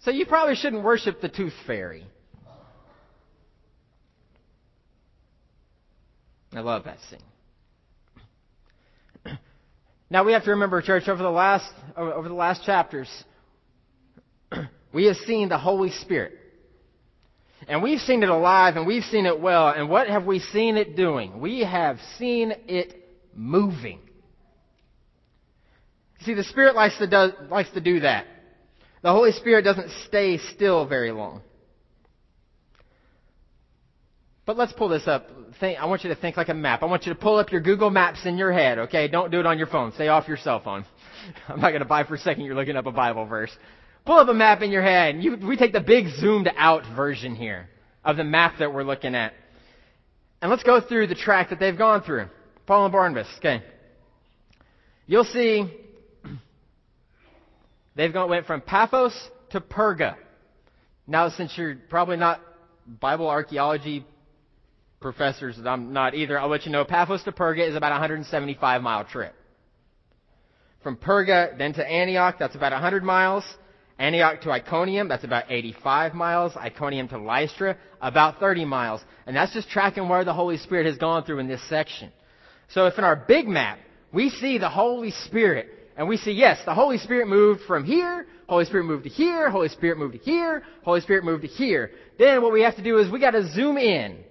So 0.00 0.10
you 0.10 0.26
probably 0.26 0.56
shouldn't 0.56 0.82
worship 0.82 1.20
the 1.20 1.28
tooth 1.28 1.52
fairy. 1.66 2.06
I 6.52 6.60
love 6.60 6.84
that 6.84 6.98
scene. 7.08 7.18
Now 10.12 10.24
we 10.24 10.32
have 10.32 10.42
to 10.42 10.50
remember, 10.50 10.82
church, 10.82 11.06
over 11.06 11.22
the 11.22 11.30
last 11.30 11.72
over 11.96 12.26
the 12.26 12.34
last 12.34 12.64
chapters, 12.64 13.08
we 14.92 15.04
have 15.04 15.14
seen 15.18 15.48
the 15.48 15.58
Holy 15.58 15.90
Spirit. 15.90 16.32
And 17.68 17.82
we've 17.82 18.00
seen 18.00 18.22
it 18.22 18.28
alive 18.28 18.76
and 18.76 18.86
we've 18.86 19.04
seen 19.04 19.26
it 19.26 19.40
well. 19.40 19.68
And 19.68 19.88
what 19.88 20.08
have 20.08 20.24
we 20.24 20.40
seen 20.40 20.76
it 20.76 20.96
doing? 20.96 21.40
We 21.40 21.60
have 21.60 21.98
seen 22.18 22.52
it 22.66 22.94
moving. 23.34 24.00
See, 26.22 26.34
the 26.34 26.44
Spirit 26.44 26.74
likes 26.74 26.98
to, 26.98 27.06
do, 27.06 27.32
likes 27.48 27.70
to 27.70 27.80
do 27.80 28.00
that. 28.00 28.26
The 29.02 29.12
Holy 29.12 29.32
Spirit 29.32 29.62
doesn't 29.62 29.90
stay 30.06 30.38
still 30.54 30.86
very 30.86 31.12
long. 31.12 31.42
But 34.46 34.56
let's 34.56 34.72
pull 34.72 34.88
this 34.88 35.06
up. 35.06 35.28
Think, 35.60 35.78
I 35.78 35.86
want 35.86 36.04
you 36.04 36.10
to 36.10 36.16
think 36.16 36.36
like 36.36 36.48
a 36.48 36.54
map. 36.54 36.82
I 36.82 36.86
want 36.86 37.06
you 37.06 37.12
to 37.12 37.18
pull 37.18 37.36
up 37.36 37.52
your 37.52 37.60
Google 37.60 37.90
Maps 37.90 38.24
in 38.24 38.38
your 38.38 38.52
head, 38.52 38.78
okay? 38.78 39.08
Don't 39.08 39.30
do 39.30 39.40
it 39.40 39.46
on 39.46 39.58
your 39.58 39.66
phone. 39.66 39.92
Stay 39.92 40.08
off 40.08 40.28
your 40.28 40.38
cell 40.38 40.60
phone. 40.62 40.84
I'm 41.48 41.60
not 41.60 41.70
going 41.70 41.82
to 41.82 41.88
buy 41.88 42.04
for 42.04 42.14
a 42.14 42.18
second 42.18 42.44
you're 42.44 42.54
looking 42.54 42.76
up 42.76 42.86
a 42.86 42.92
Bible 42.92 43.26
verse. 43.26 43.50
Pull 44.06 44.18
up 44.18 44.28
a 44.28 44.34
map 44.34 44.62
in 44.62 44.70
your 44.70 44.82
head. 44.82 45.22
You, 45.22 45.36
we 45.36 45.56
take 45.56 45.72
the 45.72 45.80
big 45.80 46.06
zoomed 46.18 46.50
out 46.56 46.84
version 46.96 47.34
here 47.34 47.68
of 48.04 48.16
the 48.16 48.24
map 48.24 48.54
that 48.58 48.72
we're 48.72 48.82
looking 48.82 49.14
at. 49.14 49.34
And 50.40 50.50
let's 50.50 50.62
go 50.62 50.80
through 50.80 51.08
the 51.08 51.14
track 51.14 51.50
that 51.50 51.60
they've 51.60 51.76
gone 51.76 52.02
through. 52.02 52.28
Paul 52.66 52.86
and 52.86 52.92
Barnabas, 52.92 53.26
okay. 53.38 53.62
You'll 55.06 55.24
see 55.24 55.70
they've 57.94 58.12
gone, 58.12 58.30
went 58.30 58.46
from 58.46 58.62
Paphos 58.62 59.12
to 59.50 59.60
Perga. 59.60 60.16
Now, 61.06 61.28
since 61.28 61.52
you're 61.58 61.76
probably 61.90 62.16
not 62.16 62.40
Bible 62.86 63.28
archaeology 63.28 64.06
professors, 65.00 65.56
that 65.56 65.66
I'm 65.66 65.92
not 65.92 66.14
either, 66.14 66.38
I'll 66.38 66.48
let 66.48 66.66
you 66.66 66.72
know 66.72 66.84
Paphos 66.84 67.22
to 67.24 67.32
Perga 67.32 67.66
is 67.68 67.74
about 67.74 67.92
a 67.92 67.94
175 67.94 68.82
mile 68.82 69.04
trip. 69.04 69.34
From 70.82 70.96
Perga, 70.96 71.56
then 71.58 71.72
to 71.74 71.86
Antioch, 71.86 72.36
that's 72.38 72.54
about 72.54 72.72
100 72.72 73.02
miles. 73.02 73.44
Antioch 73.98 74.40
to 74.42 74.50
Iconium, 74.50 75.08
that's 75.08 75.24
about 75.24 75.44
85 75.50 76.14
miles. 76.14 76.56
Iconium 76.56 77.08
to 77.08 77.18
Lystra, 77.18 77.76
about 78.00 78.40
30 78.40 78.64
miles. 78.64 79.02
And 79.26 79.36
that's 79.36 79.52
just 79.52 79.68
tracking 79.68 80.08
where 80.08 80.24
the 80.24 80.32
Holy 80.32 80.56
Spirit 80.56 80.86
has 80.86 80.96
gone 80.96 81.24
through 81.24 81.38
in 81.38 81.48
this 81.48 81.62
section. 81.68 82.10
So 82.68 82.86
if 82.86 82.96
in 82.96 83.04
our 83.04 83.16
big 83.16 83.46
map, 83.46 83.78
we 84.12 84.30
see 84.30 84.58
the 84.58 84.70
Holy 84.70 85.10
Spirit, 85.10 85.68
and 85.96 86.08
we 86.08 86.16
see, 86.16 86.32
yes, 86.32 86.58
the 86.64 86.74
Holy 86.74 86.98
Spirit 86.98 87.28
moved 87.28 87.60
from 87.66 87.84
here, 87.84 88.26
Holy 88.48 88.64
Spirit 88.64 88.84
moved 88.84 89.04
to 89.04 89.10
here, 89.10 89.50
Holy 89.50 89.68
Spirit 89.68 89.98
moved 89.98 90.14
to 90.14 90.18
here, 90.18 90.62
Holy 90.82 91.00
Spirit 91.00 91.24
moved 91.24 91.42
to 91.42 91.48
here. 91.48 91.90
Then 92.18 92.42
what 92.42 92.52
we 92.52 92.62
have 92.62 92.76
to 92.76 92.82
do 92.82 92.98
is 92.98 93.10
we 93.10 93.20
gotta 93.20 93.46
zoom 93.48 93.76
in. 93.76 94.24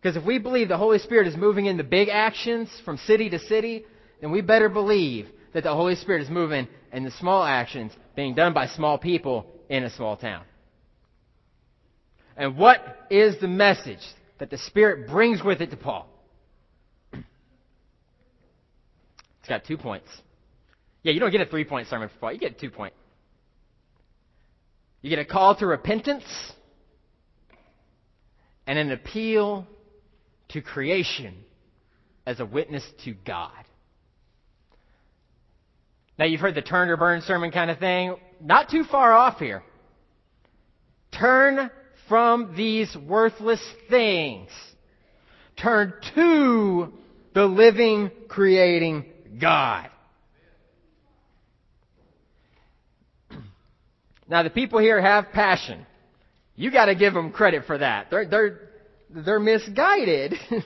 Because 0.00 0.16
if 0.16 0.24
we 0.24 0.38
believe 0.38 0.68
the 0.68 0.78
Holy 0.78 0.98
Spirit 0.98 1.26
is 1.26 1.36
moving 1.36 1.66
in 1.66 1.76
the 1.76 1.84
big 1.84 2.08
actions 2.08 2.70
from 2.84 2.96
city 2.98 3.28
to 3.30 3.38
city, 3.38 3.84
then 4.20 4.30
we 4.30 4.40
better 4.40 4.68
believe 4.68 5.28
that 5.52 5.64
the 5.64 5.74
Holy 5.74 5.94
Spirit 5.94 6.22
is 6.22 6.30
moving 6.30 6.68
in 6.92 7.04
the 7.04 7.10
small 7.12 7.42
actions 7.44 7.92
being 8.16 8.34
done 8.34 8.54
by 8.54 8.66
small 8.66 8.98
people 8.98 9.46
in 9.68 9.84
a 9.84 9.90
small 9.90 10.16
town. 10.16 10.44
And 12.36 12.56
what 12.56 13.06
is 13.10 13.38
the 13.40 13.48
message 13.48 14.00
that 14.38 14.48
the 14.50 14.58
Spirit 14.58 15.08
brings 15.08 15.42
with 15.44 15.60
it 15.60 15.70
to 15.70 15.76
Paul? 15.76 16.08
it's 17.12 17.24
got 19.48 19.64
two 19.64 19.76
points. 19.76 20.08
Yeah, 21.02 21.12
you 21.12 21.20
don't 21.20 21.30
get 21.30 21.42
a 21.42 21.46
three 21.46 21.64
point 21.64 21.88
sermon 21.88 22.08
for 22.08 22.14
Paul, 22.18 22.32
you 22.32 22.38
get 22.38 22.52
a 22.52 22.58
two 22.58 22.70
point. 22.70 22.94
You 25.02 25.10
get 25.10 25.18
a 25.18 25.24
call 25.24 25.56
to 25.56 25.66
repentance 25.66 26.24
and 28.66 28.78
an 28.78 28.92
appeal 28.92 29.66
to 30.50 30.60
creation 30.60 31.34
as 32.26 32.40
a 32.40 32.46
witness 32.46 32.84
to 33.04 33.14
God. 33.26 33.52
Now 36.18 36.26
you've 36.26 36.40
heard 36.40 36.54
the 36.54 36.62
turn 36.62 36.88
or 36.90 36.96
burn 36.96 37.22
sermon 37.22 37.50
kind 37.50 37.70
of 37.70 37.78
thing. 37.78 38.14
Not 38.42 38.70
too 38.70 38.84
far 38.84 39.12
off 39.12 39.38
here. 39.38 39.62
Turn 41.18 41.70
from 42.08 42.54
these 42.56 42.94
worthless 43.08 43.62
things. 43.88 44.50
Turn 45.56 45.94
to 46.14 46.92
the 47.34 47.46
living, 47.46 48.10
creating 48.28 49.06
God. 49.40 49.88
Now 54.28 54.42
the 54.42 54.50
people 54.50 54.78
here 54.78 55.00
have 55.00 55.30
passion. 55.32 55.86
You 56.54 56.70
gotta 56.70 56.94
give 56.94 57.14
them 57.14 57.32
credit 57.32 57.64
for 57.66 57.78
that. 57.78 58.10
They're, 58.10 58.26
they're, 58.26 58.60
they're 59.14 59.40
misguided. 59.40 60.34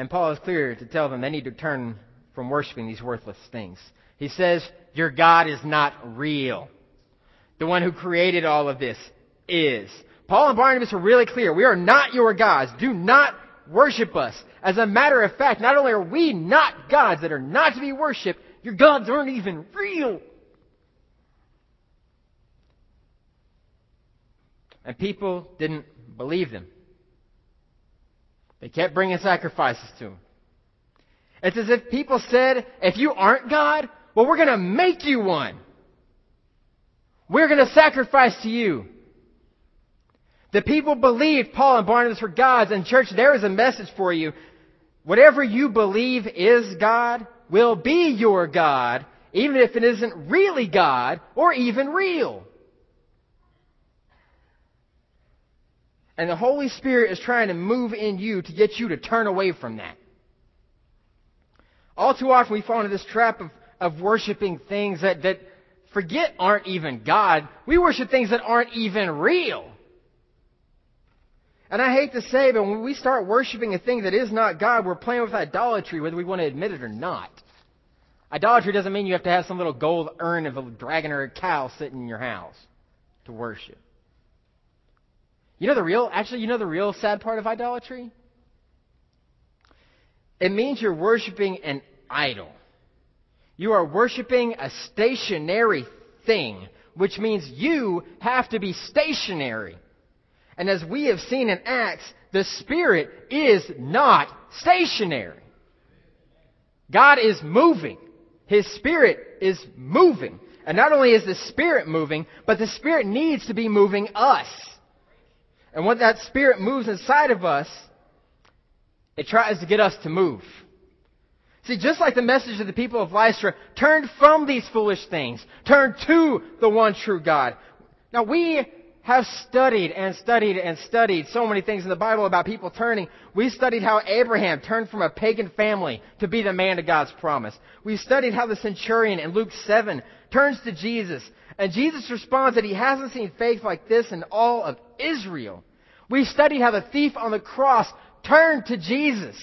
And 0.00 0.08
Paul 0.08 0.32
is 0.32 0.38
clear 0.38 0.74
to 0.74 0.86
tell 0.86 1.10
them 1.10 1.20
they 1.20 1.28
need 1.28 1.44
to 1.44 1.50
turn 1.50 1.96
from 2.34 2.48
worshiping 2.48 2.86
these 2.86 3.02
worthless 3.02 3.36
things. 3.52 3.78
He 4.16 4.28
says, 4.28 4.66
Your 4.94 5.10
God 5.10 5.46
is 5.46 5.58
not 5.62 6.16
real. 6.16 6.68
The 7.58 7.66
one 7.66 7.82
who 7.82 7.92
created 7.92 8.46
all 8.46 8.70
of 8.70 8.78
this 8.78 8.96
is. 9.46 9.90
Paul 10.26 10.48
and 10.48 10.56
Barnabas 10.56 10.94
are 10.94 10.98
really 10.98 11.26
clear. 11.26 11.52
We 11.52 11.64
are 11.64 11.76
not 11.76 12.14
your 12.14 12.32
gods. 12.32 12.70
Do 12.80 12.94
not 12.94 13.34
worship 13.68 14.16
us. 14.16 14.34
As 14.62 14.78
a 14.78 14.86
matter 14.86 15.22
of 15.22 15.36
fact, 15.36 15.60
not 15.60 15.76
only 15.76 15.92
are 15.92 16.02
we 16.02 16.32
not 16.32 16.88
gods 16.88 17.20
that 17.20 17.32
are 17.32 17.38
not 17.38 17.74
to 17.74 17.80
be 17.80 17.92
worshiped, 17.92 18.40
your 18.62 18.74
gods 18.74 19.10
aren't 19.10 19.30
even 19.30 19.66
real. 19.74 20.20
And 24.84 24.96
people 24.98 25.48
didn't 25.58 25.84
believe 26.16 26.50
them. 26.50 26.66
They 28.60 28.68
kept 28.68 28.94
bringing 28.94 29.18
sacrifices 29.18 29.88
to 29.98 30.06
him. 30.06 30.18
It's 31.42 31.56
as 31.56 31.70
if 31.70 31.90
people 31.90 32.20
said, 32.30 32.66
if 32.82 32.96
you 32.98 33.12
aren't 33.12 33.48
God, 33.48 33.88
well, 34.14 34.26
we're 34.26 34.36
going 34.36 34.48
to 34.48 34.58
make 34.58 35.04
you 35.04 35.20
one. 35.20 35.58
We're 37.28 37.48
going 37.48 37.64
to 37.64 37.72
sacrifice 37.72 38.34
to 38.42 38.48
you. 38.48 38.86
The 40.52 40.62
people 40.62 40.96
believed 40.96 41.52
Paul 41.52 41.78
and 41.78 41.86
Barnabas 41.86 42.20
were 42.20 42.28
gods, 42.28 42.72
and 42.72 42.84
church, 42.84 43.06
there 43.14 43.34
is 43.34 43.44
a 43.44 43.48
message 43.48 43.88
for 43.96 44.12
you. 44.12 44.32
Whatever 45.04 45.42
you 45.42 45.68
believe 45.68 46.26
is 46.26 46.74
God 46.78 47.26
will 47.48 47.76
be 47.76 48.16
your 48.18 48.46
God, 48.46 49.06
even 49.32 49.56
if 49.56 49.76
it 49.76 49.84
isn't 49.84 50.28
really 50.28 50.68
God 50.68 51.20
or 51.36 51.52
even 51.52 51.88
real. 51.88 52.44
And 56.20 56.28
the 56.28 56.36
Holy 56.36 56.68
Spirit 56.68 57.12
is 57.12 57.18
trying 57.18 57.48
to 57.48 57.54
move 57.54 57.94
in 57.94 58.18
you 58.18 58.42
to 58.42 58.52
get 58.52 58.72
you 58.78 58.88
to 58.88 58.98
turn 58.98 59.26
away 59.26 59.52
from 59.52 59.78
that. 59.78 59.96
All 61.96 62.14
too 62.14 62.30
often 62.30 62.52
we 62.52 62.60
fall 62.60 62.80
into 62.80 62.90
this 62.90 63.06
trap 63.06 63.40
of, 63.40 63.50
of 63.80 64.02
worshiping 64.02 64.60
things 64.68 65.00
that, 65.00 65.22
that 65.22 65.38
forget 65.94 66.34
aren't 66.38 66.66
even 66.66 67.04
God. 67.04 67.48
We 67.64 67.78
worship 67.78 68.10
things 68.10 68.28
that 68.32 68.42
aren't 68.42 68.74
even 68.74 69.08
real. 69.08 69.72
And 71.70 71.80
I 71.80 71.94
hate 71.94 72.12
to 72.12 72.20
say, 72.20 72.52
but 72.52 72.64
when 72.64 72.82
we 72.82 72.92
start 72.92 73.26
worshiping 73.26 73.72
a 73.72 73.78
thing 73.78 74.02
that 74.02 74.12
is 74.12 74.30
not 74.30 74.60
God, 74.60 74.84
we're 74.84 74.96
playing 74.96 75.22
with 75.22 75.32
idolatry, 75.32 76.02
whether 76.02 76.16
we 76.16 76.24
want 76.24 76.42
to 76.42 76.46
admit 76.46 76.72
it 76.72 76.82
or 76.82 76.88
not. 76.90 77.30
Idolatry 78.30 78.74
doesn't 78.74 78.92
mean 78.92 79.06
you 79.06 79.14
have 79.14 79.22
to 79.22 79.30
have 79.30 79.46
some 79.46 79.56
little 79.56 79.72
gold 79.72 80.10
urn 80.18 80.44
of 80.44 80.58
a 80.58 80.62
dragon 80.64 81.12
or 81.12 81.22
a 81.22 81.30
cow 81.30 81.70
sitting 81.78 82.02
in 82.02 82.08
your 82.08 82.18
house 82.18 82.56
to 83.24 83.32
worship. 83.32 83.78
You 85.60 85.68
know 85.68 85.74
the 85.74 85.84
real, 85.84 86.08
actually, 86.10 86.40
you 86.40 86.46
know 86.46 86.58
the 86.58 86.66
real 86.66 86.94
sad 86.94 87.20
part 87.20 87.38
of 87.38 87.46
idolatry? 87.46 88.10
It 90.40 90.50
means 90.50 90.80
you're 90.80 90.94
worshiping 90.94 91.58
an 91.62 91.82
idol. 92.08 92.48
You 93.58 93.72
are 93.72 93.84
worshiping 93.84 94.54
a 94.58 94.70
stationary 94.70 95.84
thing, 96.24 96.66
which 96.94 97.18
means 97.18 97.46
you 97.46 98.04
have 98.20 98.48
to 98.48 98.58
be 98.58 98.72
stationary. 98.72 99.76
And 100.56 100.70
as 100.70 100.82
we 100.82 101.04
have 101.06 101.20
seen 101.20 101.50
in 101.50 101.60
Acts, 101.66 102.10
the 102.32 102.44
Spirit 102.44 103.10
is 103.30 103.62
not 103.78 104.28
stationary. 104.60 105.42
God 106.90 107.18
is 107.18 107.38
moving. 107.42 107.98
His 108.46 108.66
Spirit 108.76 109.18
is 109.42 109.62
moving. 109.76 110.40
And 110.66 110.74
not 110.74 110.92
only 110.92 111.12
is 111.12 111.26
the 111.26 111.34
Spirit 111.34 111.86
moving, 111.86 112.26
but 112.46 112.58
the 112.58 112.66
Spirit 112.66 113.04
needs 113.04 113.46
to 113.48 113.54
be 113.54 113.68
moving 113.68 114.08
us. 114.14 114.48
And 115.74 115.86
when 115.86 115.98
that 115.98 116.18
Spirit 116.18 116.60
moves 116.60 116.88
inside 116.88 117.30
of 117.30 117.44
us, 117.44 117.68
it 119.16 119.26
tries 119.26 119.58
to 119.60 119.66
get 119.66 119.80
us 119.80 119.94
to 120.02 120.08
move. 120.08 120.42
See, 121.64 121.78
just 121.78 122.00
like 122.00 122.14
the 122.14 122.22
message 122.22 122.60
of 122.60 122.66
the 122.66 122.72
people 122.72 123.02
of 123.02 123.12
Lystra, 123.12 123.54
turn 123.78 124.08
from 124.18 124.46
these 124.46 124.66
foolish 124.72 125.06
things. 125.08 125.44
Turn 125.66 125.94
to 126.06 126.42
the 126.60 126.68
one 126.68 126.94
true 126.94 127.20
God. 127.20 127.56
Now 128.12 128.24
we 128.24 128.66
have 129.02 129.24
studied 129.48 129.92
and 129.92 130.14
studied 130.16 130.58
and 130.58 130.78
studied 130.78 131.26
so 131.28 131.46
many 131.46 131.60
things 131.60 131.84
in 131.84 131.88
the 131.88 131.96
Bible 131.96 132.26
about 132.26 132.46
people 132.46 132.70
turning. 132.70 133.08
We 133.34 133.50
studied 133.50 133.82
how 133.82 134.00
Abraham 134.06 134.60
turned 134.60 134.88
from 134.88 135.02
a 135.02 135.10
pagan 135.10 135.50
family 135.56 136.02
to 136.20 136.28
be 136.28 136.42
the 136.42 136.52
man 136.52 136.78
of 136.78 136.86
God's 136.86 137.12
promise. 137.20 137.54
We 137.84 137.96
studied 137.96 138.34
how 138.34 138.46
the 138.46 138.56
centurion 138.56 139.18
in 139.18 139.32
Luke 139.32 139.52
7 139.66 140.02
turns 140.32 140.60
to 140.62 140.72
Jesus. 140.72 141.22
And 141.60 141.72
Jesus 141.72 142.10
responds 142.10 142.56
that 142.56 142.64
he 142.64 142.74
hasn't 142.74 143.12
seen 143.12 143.30
faith 143.38 143.62
like 143.62 143.86
this 143.86 144.10
in 144.10 144.24
all 144.30 144.64
of 144.64 144.78
Israel. 144.98 145.62
We 146.08 146.24
studied 146.24 146.60
how 146.60 146.70
the 146.70 146.80
thief 146.80 147.12
on 147.16 147.30
the 147.30 147.38
cross 147.38 147.86
turned 148.26 148.66
to 148.66 148.76
Jesus. 148.76 149.36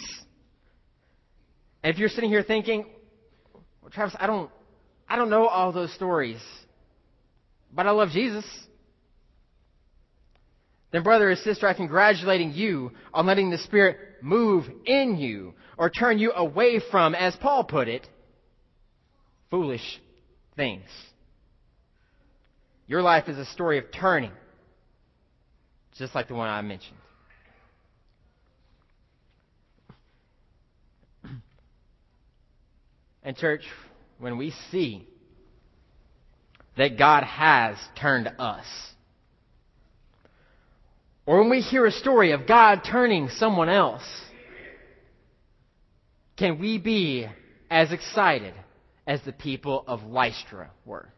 And 1.83 1.93
if 1.93 1.99
you're 1.99 2.09
sitting 2.09 2.29
here 2.29 2.43
thinking, 2.43 2.85
well, 3.81 3.91
Travis, 3.91 4.15
I 4.19 4.27
don't, 4.27 4.49
I 5.07 5.15
don't 5.15 5.29
know 5.29 5.47
all 5.47 5.71
those 5.71 5.93
stories, 5.93 6.41
but 7.71 7.85
I 7.85 7.91
love 7.91 8.09
Jesus 8.09 8.45
then, 10.91 11.03
brother 11.03 11.31
or 11.31 11.35
sister, 11.35 11.67
I'm 11.67 11.75
congratulating 11.75 12.53
you 12.53 12.91
on 13.13 13.25
letting 13.25 13.49
the 13.49 13.57
Spirit 13.57 13.97
move 14.21 14.65
in 14.85 15.17
you 15.17 15.53
or 15.77 15.89
turn 15.89 16.17
you 16.17 16.31
away 16.31 16.79
from, 16.91 17.13
as 17.13 17.35
Paul 17.35 17.65
put 17.65 17.87
it, 17.89 18.07
foolish 19.49 20.01
things. 20.55 20.85
Your 22.87 23.01
life 23.01 23.27
is 23.27 23.37
a 23.37 23.45
story 23.45 23.77
of 23.79 23.91
turning, 23.91 24.31
just 25.97 26.15
like 26.15 26.29
the 26.29 26.35
one 26.35 26.47
I 26.47 26.61
mentioned. 26.61 26.97
And, 33.23 33.35
church, 33.35 33.63
when 34.19 34.37
we 34.37 34.53
see 34.71 35.05
that 36.77 36.97
God 36.97 37.23
has 37.23 37.75
turned 37.99 38.29
us, 38.39 38.65
or 41.25 41.39
when 41.41 41.49
we 41.49 41.59
hear 41.59 41.85
a 41.85 41.91
story 41.91 42.31
of 42.31 42.47
God 42.47 42.83
turning 42.89 43.27
someone 43.27 43.67
else, 43.67 44.07
can 46.37 46.57
we 46.57 46.77
be 46.77 47.27
as 47.69 47.91
excited 47.91 48.53
as 49.05 49.21
the 49.23 49.33
people 49.33 49.83
of 49.87 50.03
Lystra 50.03 50.71
were? 50.85 51.09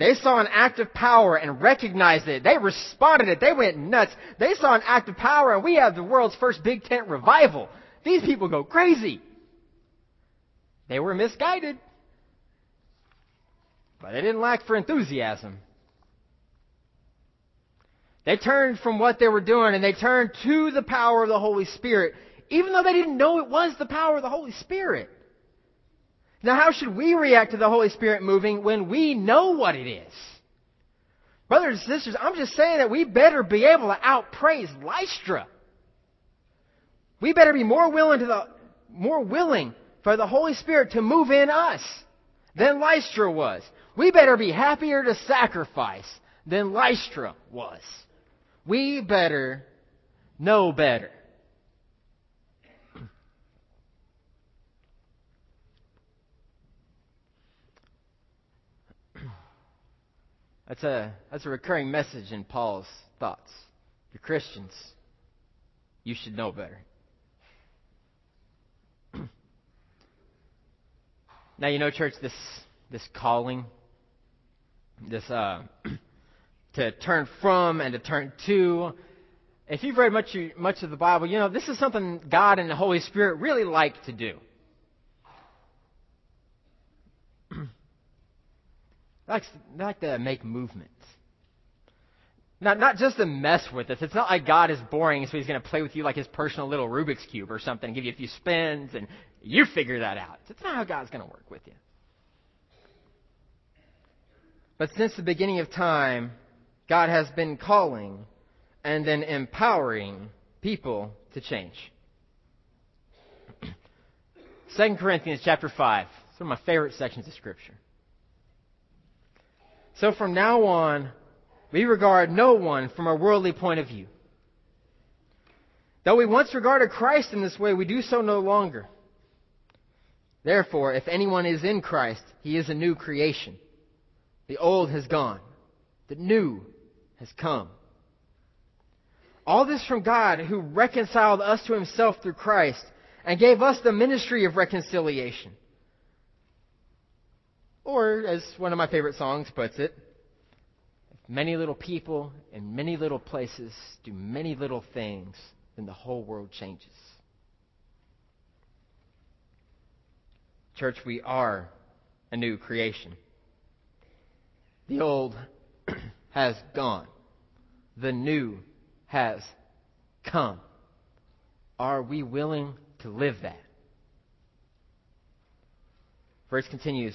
They 0.00 0.14
saw 0.14 0.40
an 0.40 0.48
act 0.50 0.78
of 0.78 0.94
power 0.94 1.36
and 1.36 1.60
recognized 1.60 2.26
it. 2.26 2.42
They 2.42 2.56
responded 2.56 3.28
it. 3.28 3.38
They 3.38 3.52
went 3.52 3.76
nuts. 3.76 4.12
They 4.38 4.54
saw 4.54 4.74
an 4.74 4.80
act 4.86 5.10
of 5.10 5.16
power 5.18 5.54
and 5.54 5.62
we 5.62 5.74
have 5.74 5.94
the 5.94 6.02
world's 6.02 6.34
first 6.36 6.64
big 6.64 6.84
tent 6.84 7.08
revival. 7.08 7.68
These 8.02 8.22
people 8.22 8.48
go 8.48 8.64
crazy. 8.64 9.20
They 10.88 11.00
were 11.00 11.12
misguided. 11.12 11.78
But 14.00 14.12
they 14.12 14.22
didn't 14.22 14.40
lack 14.40 14.64
for 14.66 14.74
enthusiasm. 14.74 15.58
They 18.24 18.38
turned 18.38 18.78
from 18.78 18.98
what 18.98 19.18
they 19.18 19.28
were 19.28 19.42
doing 19.42 19.74
and 19.74 19.84
they 19.84 19.92
turned 19.92 20.30
to 20.44 20.70
the 20.70 20.82
power 20.82 21.24
of 21.24 21.28
the 21.28 21.38
Holy 21.38 21.66
Spirit, 21.66 22.14
even 22.48 22.72
though 22.72 22.82
they 22.82 22.94
didn't 22.94 23.18
know 23.18 23.38
it 23.40 23.50
was 23.50 23.74
the 23.78 23.84
power 23.84 24.16
of 24.16 24.22
the 24.22 24.30
Holy 24.30 24.52
Spirit. 24.52 25.10
Now, 26.42 26.56
how 26.56 26.72
should 26.72 26.96
we 26.96 27.14
react 27.14 27.50
to 27.50 27.58
the 27.58 27.68
Holy 27.68 27.90
Spirit 27.90 28.22
moving 28.22 28.62
when 28.62 28.88
we 28.88 29.14
know 29.14 29.50
what 29.52 29.76
it 29.76 29.86
is? 29.86 30.12
Brothers 31.48 31.82
and 31.84 31.94
sisters, 31.94 32.16
I'm 32.18 32.36
just 32.36 32.54
saying 32.54 32.78
that 32.78 32.90
we 32.90 33.04
better 33.04 33.42
be 33.42 33.64
able 33.64 33.88
to 33.88 33.98
outpraise 34.02 34.70
Lystra. 34.82 35.46
We 37.20 37.32
better 37.32 37.52
be 37.52 37.64
more 37.64 37.90
willing 37.90 38.20
to 38.20 38.26
the, 38.26 38.48
more 38.90 39.22
willing 39.22 39.74
for 40.02 40.16
the 40.16 40.26
Holy 40.26 40.54
Spirit 40.54 40.92
to 40.92 41.02
move 41.02 41.30
in 41.30 41.50
us 41.50 41.82
than 42.54 42.80
Lystra 42.80 43.30
was. 43.30 43.62
We 43.96 44.10
better 44.10 44.36
be 44.36 44.50
happier 44.50 45.02
to 45.02 45.14
sacrifice 45.26 46.08
than 46.46 46.72
Lystra 46.72 47.34
was. 47.50 47.80
We 48.64 49.00
better 49.00 49.66
know 50.38 50.72
better. 50.72 51.10
That's 60.70 60.84
a, 60.84 61.12
that's 61.32 61.44
a 61.46 61.48
recurring 61.48 61.90
message 61.90 62.30
in 62.30 62.44
Paul's 62.44 62.86
thoughts. 63.18 63.50
You're 64.12 64.20
Christians. 64.20 64.70
You 66.04 66.14
should 66.14 66.36
know 66.36 66.52
better. 66.52 66.78
now, 71.58 71.66
you 71.66 71.80
know, 71.80 71.90
church, 71.90 72.12
this, 72.22 72.32
this 72.88 73.02
calling, 73.12 73.64
this, 75.08 75.28
uh, 75.28 75.62
to 76.74 76.92
turn 76.92 77.28
from 77.40 77.80
and 77.80 77.92
to 77.94 77.98
turn 77.98 78.32
to. 78.46 78.92
If 79.66 79.82
you've 79.82 79.98
read 79.98 80.12
much, 80.12 80.36
much 80.56 80.84
of 80.84 80.90
the 80.90 80.96
Bible, 80.96 81.26
you 81.26 81.40
know 81.40 81.48
this 81.48 81.66
is 81.68 81.80
something 81.80 82.20
God 82.30 82.60
and 82.60 82.70
the 82.70 82.76
Holy 82.76 83.00
Spirit 83.00 83.40
really 83.40 83.64
like 83.64 84.00
to 84.04 84.12
do. 84.12 84.38
Like, 89.30 89.44
they 89.76 89.84
like 89.84 90.00
to 90.00 90.18
make 90.18 90.44
movements. 90.44 90.92
Not, 92.60 92.78
not 92.78 92.96
just 92.96 93.16
to 93.16 93.24
mess 93.24 93.66
with 93.72 93.88
us. 93.88 93.98
It's 94.02 94.14
not 94.14 94.28
like 94.30 94.46
God 94.46 94.70
is 94.70 94.78
boring, 94.90 95.24
so 95.26 95.38
he's 95.38 95.46
going 95.46 95.60
to 95.60 95.66
play 95.66 95.80
with 95.80 95.96
you 95.96 96.02
like 96.02 96.16
his 96.16 96.26
personal 96.26 96.68
little 96.68 96.88
Rubik's 96.88 97.24
Cube 97.30 97.50
or 97.50 97.58
something, 97.58 97.94
give 97.94 98.04
you 98.04 98.12
a 98.12 98.14
few 98.14 98.28
spins, 98.28 98.90
and 98.94 99.06
you 99.40 99.64
figure 99.64 100.00
that 100.00 100.18
out. 100.18 100.38
It's 100.48 100.62
not 100.62 100.74
how 100.74 100.84
God's 100.84 101.08
going 101.08 101.22
to 101.22 101.30
work 101.30 101.50
with 101.50 101.62
you. 101.64 101.72
But 104.76 104.90
since 104.96 105.16
the 105.16 105.22
beginning 105.22 105.60
of 105.60 105.70
time, 105.70 106.32
God 106.88 107.08
has 107.08 107.28
been 107.30 107.56
calling 107.56 108.26
and 108.84 109.06
then 109.06 109.22
empowering 109.22 110.28
people 110.60 111.12
to 111.34 111.40
change. 111.40 111.74
2 114.76 114.96
Corinthians 114.98 115.40
chapter 115.44 115.70
5. 115.74 116.06
It's 116.30 116.40
one 116.40 116.52
of 116.52 116.58
my 116.58 116.66
favorite 116.66 116.94
sections 116.94 117.26
of 117.26 117.32
Scripture. 117.34 117.74
So 119.96 120.12
from 120.12 120.34
now 120.34 120.64
on, 120.64 121.10
we 121.72 121.84
regard 121.84 122.30
no 122.30 122.54
one 122.54 122.88
from 122.90 123.06
a 123.06 123.14
worldly 123.14 123.52
point 123.52 123.80
of 123.80 123.88
view. 123.88 124.06
Though 126.04 126.16
we 126.16 126.26
once 126.26 126.54
regarded 126.54 126.90
Christ 126.90 127.32
in 127.32 127.42
this 127.42 127.58
way, 127.58 127.74
we 127.74 127.84
do 127.84 128.02
so 128.02 128.22
no 128.22 128.40
longer. 128.40 128.88
Therefore, 130.42 130.94
if 130.94 131.06
anyone 131.06 131.44
is 131.44 131.62
in 131.64 131.82
Christ, 131.82 132.22
he 132.42 132.56
is 132.56 132.68
a 132.68 132.74
new 132.74 132.94
creation. 132.94 133.56
The 134.48 134.56
old 134.56 134.90
has 134.90 135.06
gone. 135.06 135.40
The 136.08 136.14
new 136.14 136.64
has 137.18 137.30
come. 137.36 137.68
All 139.46 139.66
this 139.66 139.84
from 139.86 140.02
God 140.02 140.40
who 140.40 140.60
reconciled 140.60 141.40
us 141.40 141.62
to 141.66 141.74
himself 141.74 142.16
through 142.22 142.34
Christ 142.34 142.84
and 143.24 143.38
gave 143.38 143.62
us 143.62 143.80
the 143.80 143.92
ministry 143.92 144.44
of 144.46 144.56
reconciliation. 144.56 145.52
Or, 147.84 148.26
as 148.26 148.44
one 148.58 148.72
of 148.72 148.78
my 148.78 148.86
favorite 148.86 149.14
songs 149.16 149.48
puts 149.54 149.78
it, 149.78 149.94
if 151.12 151.28
many 151.28 151.56
little 151.56 151.74
people 151.74 152.32
in 152.52 152.74
many 152.76 152.96
little 152.96 153.18
places 153.18 153.72
do 154.04 154.12
many 154.12 154.54
little 154.54 154.84
things, 154.92 155.36
then 155.76 155.86
the 155.86 155.92
whole 155.92 156.22
world 156.22 156.50
changes. 156.52 156.88
Church, 160.76 160.96
we 161.04 161.20
are 161.22 161.68
a 162.30 162.36
new 162.36 162.56
creation. 162.56 163.14
The 164.88 165.00
old 165.00 165.36
has 166.30 166.56
gone. 166.74 167.06
The 167.96 168.12
new 168.12 168.58
has 169.06 169.42
come. 170.24 170.60
Are 171.78 172.02
we 172.02 172.22
willing 172.22 172.74
to 173.00 173.08
live 173.10 173.36
that? 173.42 173.60
Verse 176.50 176.66
continues. 176.68 177.14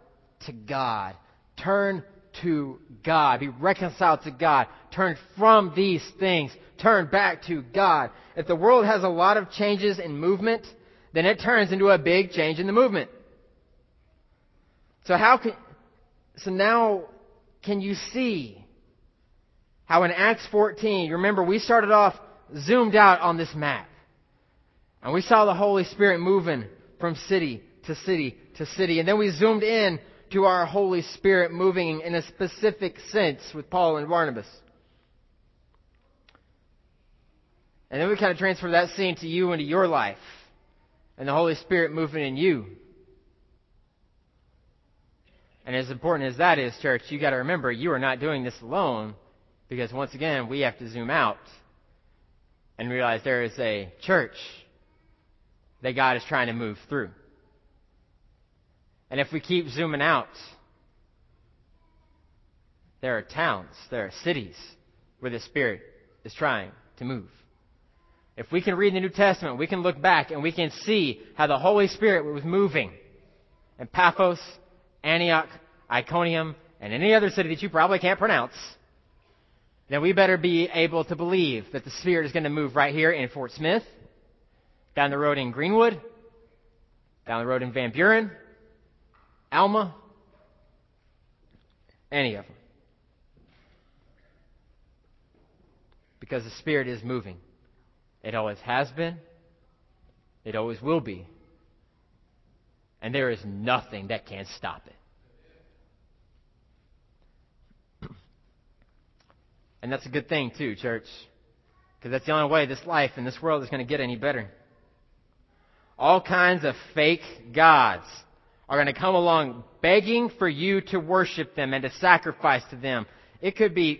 to 0.45 0.51
God. 0.51 1.15
Turn 1.63 2.03
to 2.41 2.79
God. 3.03 3.39
Be 3.39 3.49
reconciled 3.49 4.21
to 4.23 4.31
God. 4.31 4.67
Turn 4.93 5.17
from 5.37 5.73
these 5.75 6.03
things. 6.19 6.51
Turn 6.81 7.07
back 7.07 7.43
to 7.43 7.61
God. 7.61 8.11
If 8.35 8.47
the 8.47 8.55
world 8.55 8.85
has 8.85 9.03
a 9.03 9.09
lot 9.09 9.37
of 9.37 9.51
changes 9.51 9.99
in 9.99 10.17
movement, 10.17 10.65
then 11.13 11.25
it 11.25 11.41
turns 11.41 11.71
into 11.71 11.89
a 11.89 11.97
big 11.97 12.31
change 12.31 12.59
in 12.59 12.67
the 12.67 12.73
movement. 12.73 13.09
So 15.05 15.17
how 15.17 15.37
can, 15.37 15.53
so 16.37 16.51
now 16.51 17.03
can 17.63 17.81
you 17.81 17.95
see 18.13 18.63
how 19.85 20.03
in 20.03 20.11
Acts 20.11 20.47
14, 20.51 21.07
you 21.07 21.15
remember 21.17 21.43
we 21.43 21.59
started 21.59 21.91
off 21.91 22.15
zoomed 22.59 22.95
out 22.95 23.19
on 23.19 23.37
this 23.37 23.53
map. 23.53 23.87
And 25.03 25.13
we 25.13 25.21
saw 25.21 25.45
the 25.45 25.53
Holy 25.53 25.83
Spirit 25.83 26.19
moving 26.19 26.65
from 26.99 27.15
city 27.15 27.63
to 27.87 27.95
city 27.95 28.37
to 28.55 28.65
city. 28.65 28.99
And 28.99 29.07
then 29.07 29.17
we 29.17 29.31
zoomed 29.31 29.63
in 29.63 29.99
to 30.31 30.45
our 30.45 30.65
Holy 30.65 31.01
Spirit 31.01 31.51
moving 31.51 32.01
in 32.01 32.15
a 32.15 32.21
specific 32.23 32.95
sense 33.11 33.41
with 33.53 33.69
Paul 33.69 33.97
and 33.97 34.07
Barnabas. 34.07 34.47
And 37.89 38.01
then 38.01 38.07
we 38.09 38.15
kind 38.15 38.31
of 38.31 38.37
transfer 38.37 38.71
that 38.71 38.89
scene 38.91 39.15
to 39.17 39.27
you 39.27 39.51
into 39.51 39.65
your 39.65 39.87
life. 39.87 40.17
And 41.17 41.27
the 41.27 41.33
Holy 41.33 41.55
Spirit 41.55 41.91
moving 41.91 42.23
in 42.25 42.37
you. 42.37 42.65
And 45.65 45.75
as 45.75 45.91
important 45.91 46.31
as 46.31 46.37
that 46.37 46.57
is, 46.57 46.73
church, 46.81 47.03
you 47.09 47.19
got 47.19 47.31
to 47.31 47.37
remember 47.37 47.71
you 47.71 47.91
are 47.91 47.99
not 47.99 48.19
doing 48.19 48.43
this 48.43 48.59
alone 48.61 49.13
because 49.69 49.93
once 49.93 50.13
again, 50.13 50.49
we 50.49 50.61
have 50.61 50.77
to 50.79 50.89
zoom 50.89 51.09
out 51.09 51.37
and 52.77 52.89
realize 52.89 53.21
there 53.23 53.43
is 53.43 53.57
a 53.59 53.93
church 54.01 54.35
that 55.83 55.91
God 55.91 56.17
is 56.17 56.23
trying 56.27 56.47
to 56.47 56.53
move 56.53 56.77
through. 56.89 57.09
And 59.11 59.19
if 59.19 59.31
we 59.33 59.41
keep 59.41 59.67
zooming 59.67 60.01
out, 60.01 60.29
there 63.01 63.17
are 63.17 63.21
towns, 63.21 63.75
there 63.91 64.05
are 64.05 64.11
cities 64.23 64.55
where 65.19 65.29
the 65.29 65.41
Spirit 65.41 65.81
is 66.23 66.33
trying 66.33 66.71
to 66.97 67.05
move. 67.05 67.27
If 68.37 68.51
we 68.53 68.61
can 68.61 68.75
read 68.75 68.95
the 68.95 69.01
New 69.01 69.09
Testament, 69.09 69.59
we 69.59 69.67
can 69.67 69.81
look 69.81 70.01
back 70.01 70.31
and 70.31 70.41
we 70.41 70.53
can 70.53 70.71
see 70.71 71.21
how 71.35 71.47
the 71.47 71.59
Holy 71.59 71.89
Spirit 71.89 72.23
was 72.23 72.45
moving 72.45 72.93
in 73.77 73.87
Paphos, 73.87 74.39
Antioch, 75.03 75.49
Iconium, 75.91 76.55
and 76.79 76.93
any 76.93 77.13
other 77.13 77.29
city 77.31 77.49
that 77.49 77.61
you 77.61 77.69
probably 77.69 77.99
can't 77.99 78.17
pronounce, 78.17 78.53
then 79.89 80.01
we 80.01 80.13
better 80.13 80.37
be 80.37 80.69
able 80.73 81.03
to 81.03 81.17
believe 81.17 81.65
that 81.73 81.83
the 81.83 81.91
Spirit 81.91 82.25
is 82.25 82.31
going 82.31 82.45
to 82.45 82.49
move 82.49 82.77
right 82.77 82.95
here 82.95 83.11
in 83.11 83.27
Fort 83.27 83.51
Smith, 83.51 83.83
down 84.95 85.09
the 85.09 85.17
road 85.17 85.37
in 85.37 85.51
Greenwood, 85.51 85.99
down 87.27 87.41
the 87.41 87.45
road 87.45 87.61
in 87.61 87.73
Van 87.73 87.91
Buren, 87.91 88.31
Alma, 89.51 89.93
any 92.11 92.35
of 92.35 92.45
them. 92.45 92.55
Because 96.19 96.43
the 96.43 96.51
Spirit 96.51 96.87
is 96.87 97.03
moving. 97.03 97.37
It 98.23 98.35
always 98.35 98.59
has 98.59 98.89
been. 98.91 99.17
It 100.45 100.55
always 100.55 100.81
will 100.81 101.01
be. 101.01 101.27
And 103.01 103.13
there 103.13 103.31
is 103.31 103.39
nothing 103.45 104.07
that 104.07 104.25
can 104.25 104.45
stop 104.57 104.83
it. 104.85 104.93
And 109.81 109.91
that's 109.91 110.05
a 110.05 110.09
good 110.09 110.29
thing, 110.29 110.51
too, 110.57 110.75
church. 110.75 111.05
Because 111.97 112.11
that's 112.11 112.25
the 112.25 112.33
only 112.33 112.51
way 112.51 112.67
this 112.67 112.85
life 112.85 113.11
and 113.17 113.25
this 113.25 113.41
world 113.41 113.63
is 113.63 113.69
going 113.69 113.85
to 113.85 113.89
get 113.89 113.99
any 113.99 114.15
better. 114.15 114.49
All 115.97 116.21
kinds 116.21 116.63
of 116.63 116.75
fake 116.93 117.21
gods 117.53 118.05
are 118.71 118.77
going 118.77 118.91
to 118.91 118.99
come 118.99 119.15
along 119.15 119.65
begging 119.81 120.31
for 120.39 120.47
you 120.47 120.79
to 120.79 120.97
worship 120.97 121.55
them 121.57 121.73
and 121.73 121.83
to 121.83 121.91
sacrifice 121.99 122.63
to 122.69 122.77
them. 122.77 123.05
It 123.41 123.57
could 123.57 123.75
be 123.75 123.99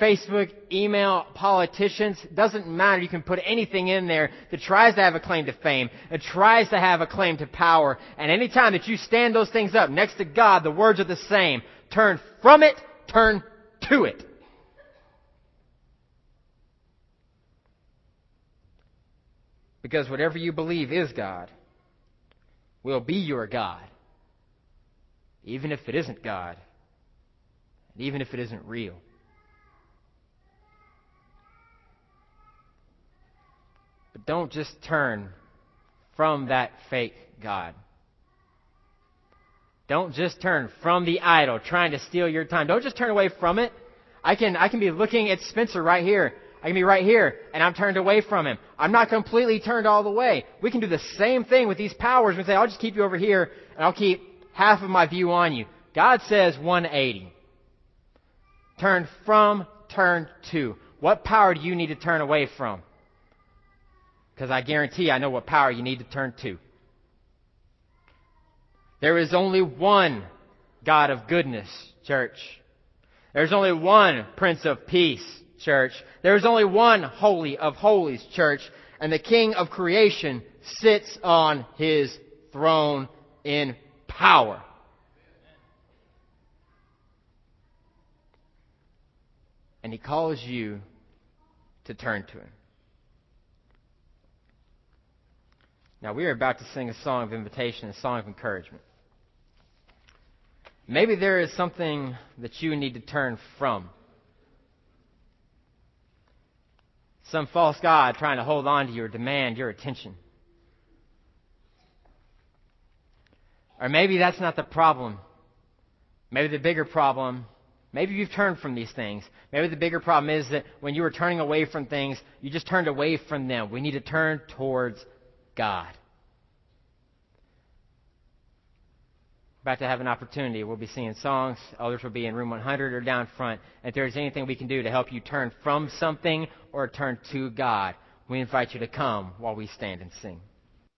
Facebook, 0.00 0.50
email, 0.72 1.26
politicians, 1.34 2.16
doesn't 2.32 2.66
matter. 2.66 3.02
You 3.02 3.08
can 3.10 3.20
put 3.20 3.38
anything 3.44 3.88
in 3.88 4.08
there 4.08 4.30
that 4.50 4.60
tries 4.60 4.94
to 4.94 5.02
have 5.02 5.14
a 5.14 5.20
claim 5.20 5.44
to 5.44 5.52
fame. 5.52 5.90
It 6.10 6.22
tries 6.22 6.70
to 6.70 6.80
have 6.80 7.02
a 7.02 7.06
claim 7.06 7.36
to 7.36 7.46
power. 7.46 7.98
And 8.16 8.30
anytime 8.30 8.72
that 8.72 8.88
you 8.88 8.96
stand 8.96 9.34
those 9.34 9.50
things 9.50 9.74
up 9.74 9.90
next 9.90 10.14
to 10.14 10.24
God, 10.24 10.64
the 10.64 10.70
words 10.70 11.00
are 11.00 11.04
the 11.04 11.16
same. 11.16 11.60
Turn 11.92 12.18
from 12.40 12.62
it, 12.62 12.76
turn 13.12 13.42
to 13.90 14.04
it. 14.04 14.24
Because 19.82 20.08
whatever 20.08 20.38
you 20.38 20.52
believe 20.52 20.92
is 20.92 21.12
God 21.12 21.50
will 22.82 23.00
be 23.00 23.16
your 23.16 23.46
God, 23.46 23.82
even 25.48 25.72
if 25.72 25.80
it 25.86 25.94
isn't 25.94 26.22
God, 26.22 26.56
and 27.94 28.02
even 28.02 28.20
if 28.20 28.34
it 28.34 28.40
isn't 28.40 28.64
real. 28.64 28.94
But 34.12 34.26
don't 34.26 34.52
just 34.52 34.70
turn 34.82 35.30
from 36.16 36.48
that 36.48 36.70
fake 36.90 37.14
God. 37.42 37.74
Don't 39.88 40.12
just 40.12 40.42
turn 40.42 40.70
from 40.82 41.06
the 41.06 41.20
idol 41.20 41.58
trying 41.58 41.92
to 41.92 41.98
steal 41.98 42.28
your 42.28 42.44
time. 42.44 42.66
Don't 42.66 42.82
just 42.82 42.96
turn 42.96 43.10
away 43.10 43.30
from 43.40 43.58
it. 43.58 43.72
I 44.22 44.36
can, 44.36 44.54
I 44.54 44.68
can 44.68 44.80
be 44.80 44.90
looking 44.90 45.30
at 45.30 45.40
Spencer 45.40 45.82
right 45.82 46.04
here 46.04 46.34
I 46.62 46.66
can 46.66 46.74
be 46.74 46.82
right 46.82 47.04
here 47.04 47.36
and 47.54 47.62
I'm 47.62 47.74
turned 47.74 47.96
away 47.96 48.20
from 48.20 48.46
him. 48.46 48.58
I'm 48.78 48.92
not 48.92 49.08
completely 49.08 49.60
turned 49.60 49.86
all 49.86 50.02
the 50.02 50.10
way. 50.10 50.44
We 50.60 50.70
can 50.70 50.80
do 50.80 50.86
the 50.86 50.98
same 51.16 51.44
thing 51.44 51.68
with 51.68 51.78
these 51.78 51.94
powers 51.94 52.36
and 52.36 52.46
say, 52.46 52.54
I'll 52.54 52.66
just 52.66 52.80
keep 52.80 52.96
you 52.96 53.04
over 53.04 53.16
here 53.16 53.50
and 53.76 53.84
I'll 53.84 53.92
keep 53.92 54.20
half 54.58 54.82
of 54.82 54.90
my 54.90 55.06
view 55.06 55.30
on 55.30 55.52
you. 55.54 55.66
God 55.94 56.20
says 56.26 56.58
180. 56.58 57.32
Turn 58.80 59.08
from, 59.24 59.68
turn 59.94 60.28
to. 60.50 60.74
What 60.98 61.22
power 61.22 61.54
do 61.54 61.60
you 61.60 61.76
need 61.76 61.86
to 61.86 61.94
turn 61.94 62.20
away 62.20 62.48
from? 62.56 62.82
Because 64.34 64.50
I 64.50 64.62
guarantee 64.62 65.12
I 65.12 65.18
know 65.18 65.30
what 65.30 65.46
power 65.46 65.70
you 65.70 65.84
need 65.84 66.00
to 66.00 66.04
turn 66.04 66.34
to. 66.42 66.58
There 69.00 69.16
is 69.18 69.32
only 69.32 69.62
one 69.62 70.24
God 70.84 71.10
of 71.10 71.28
goodness, 71.28 71.68
church. 72.04 72.36
There's 73.32 73.52
only 73.52 73.72
one 73.72 74.26
Prince 74.36 74.64
of 74.64 74.88
Peace, 74.88 75.24
church. 75.60 75.92
There's 76.24 76.44
only 76.44 76.64
one 76.64 77.04
Holy 77.04 77.56
of 77.56 77.76
Holies, 77.76 78.26
church. 78.34 78.60
And 79.00 79.12
the 79.12 79.20
King 79.20 79.54
of 79.54 79.70
creation 79.70 80.42
sits 80.78 81.16
on 81.22 81.64
his 81.76 82.16
throne 82.52 83.08
in 83.44 83.76
power. 84.08 84.62
And 89.82 89.92
he 89.92 89.98
calls 89.98 90.42
you 90.42 90.80
to 91.84 91.94
turn 91.94 92.24
to 92.26 92.32
him. 92.32 92.50
Now, 96.00 96.12
we 96.12 96.26
are 96.26 96.30
about 96.30 96.58
to 96.58 96.64
sing 96.74 96.90
a 96.90 96.94
song 97.02 97.24
of 97.24 97.32
invitation, 97.32 97.88
a 97.88 97.94
song 97.94 98.20
of 98.20 98.26
encouragement. 98.26 98.82
Maybe 100.86 101.16
there 101.16 101.40
is 101.40 101.52
something 101.54 102.16
that 102.38 102.62
you 102.62 102.74
need 102.76 102.94
to 102.94 103.00
turn 103.00 103.38
from. 103.58 103.90
Some 107.30 107.46
false 107.48 107.76
God 107.82 108.14
trying 108.14 108.38
to 108.38 108.44
hold 108.44 108.66
on 108.66 108.86
to 108.86 108.92
you 108.92 109.04
or 109.04 109.08
demand 109.08 109.58
your 109.58 109.68
attention. 109.68 110.14
Or 113.80 113.88
maybe 113.88 114.18
that's 114.18 114.40
not 114.40 114.56
the 114.56 114.62
problem. 114.62 115.18
Maybe 116.30 116.48
the 116.48 116.62
bigger 116.62 116.84
problem, 116.84 117.46
maybe 117.92 118.14
you've 118.14 118.32
turned 118.32 118.58
from 118.58 118.74
these 118.74 118.90
things. 118.92 119.24
Maybe 119.52 119.68
the 119.68 119.76
bigger 119.76 120.00
problem 120.00 120.28
is 120.28 120.48
that 120.50 120.64
when 120.80 120.94
you 120.94 121.02
were 121.02 121.10
turning 121.10 121.40
away 121.40 121.64
from 121.64 121.86
things, 121.86 122.18
you 122.42 122.50
just 122.50 122.66
turned 122.66 122.88
away 122.88 123.18
from 123.28 123.48
them. 123.48 123.70
We 123.70 123.80
need 123.80 123.92
to 123.92 124.00
turn 124.00 124.42
towards 124.56 125.02
God. 125.56 125.88
about 129.68 129.80
to 129.80 129.86
have 129.86 130.00
an 130.00 130.08
opportunity. 130.08 130.64
We'll 130.64 130.78
be 130.78 130.86
singing 130.86 131.14
songs. 131.20 131.58
Others 131.78 132.02
will 132.02 132.08
be 132.08 132.24
in 132.24 132.34
room 132.34 132.48
100 132.48 132.94
or 132.94 133.02
down 133.02 133.28
front. 133.36 133.60
If 133.84 133.94
there's 133.94 134.16
anything 134.16 134.46
we 134.46 134.56
can 134.56 134.66
do 134.66 134.82
to 134.82 134.90
help 134.90 135.12
you 135.12 135.20
turn 135.20 135.52
from 135.62 135.90
something 135.98 136.46
or 136.72 136.88
turn 136.88 137.18
to 137.32 137.50
God, 137.50 137.94
we 138.30 138.40
invite 138.40 138.72
you 138.72 138.80
to 138.80 138.88
come 138.88 139.32
while 139.36 139.54
we 139.54 139.66
stand 139.66 140.00
and 140.00 140.10
sing. 140.22 140.40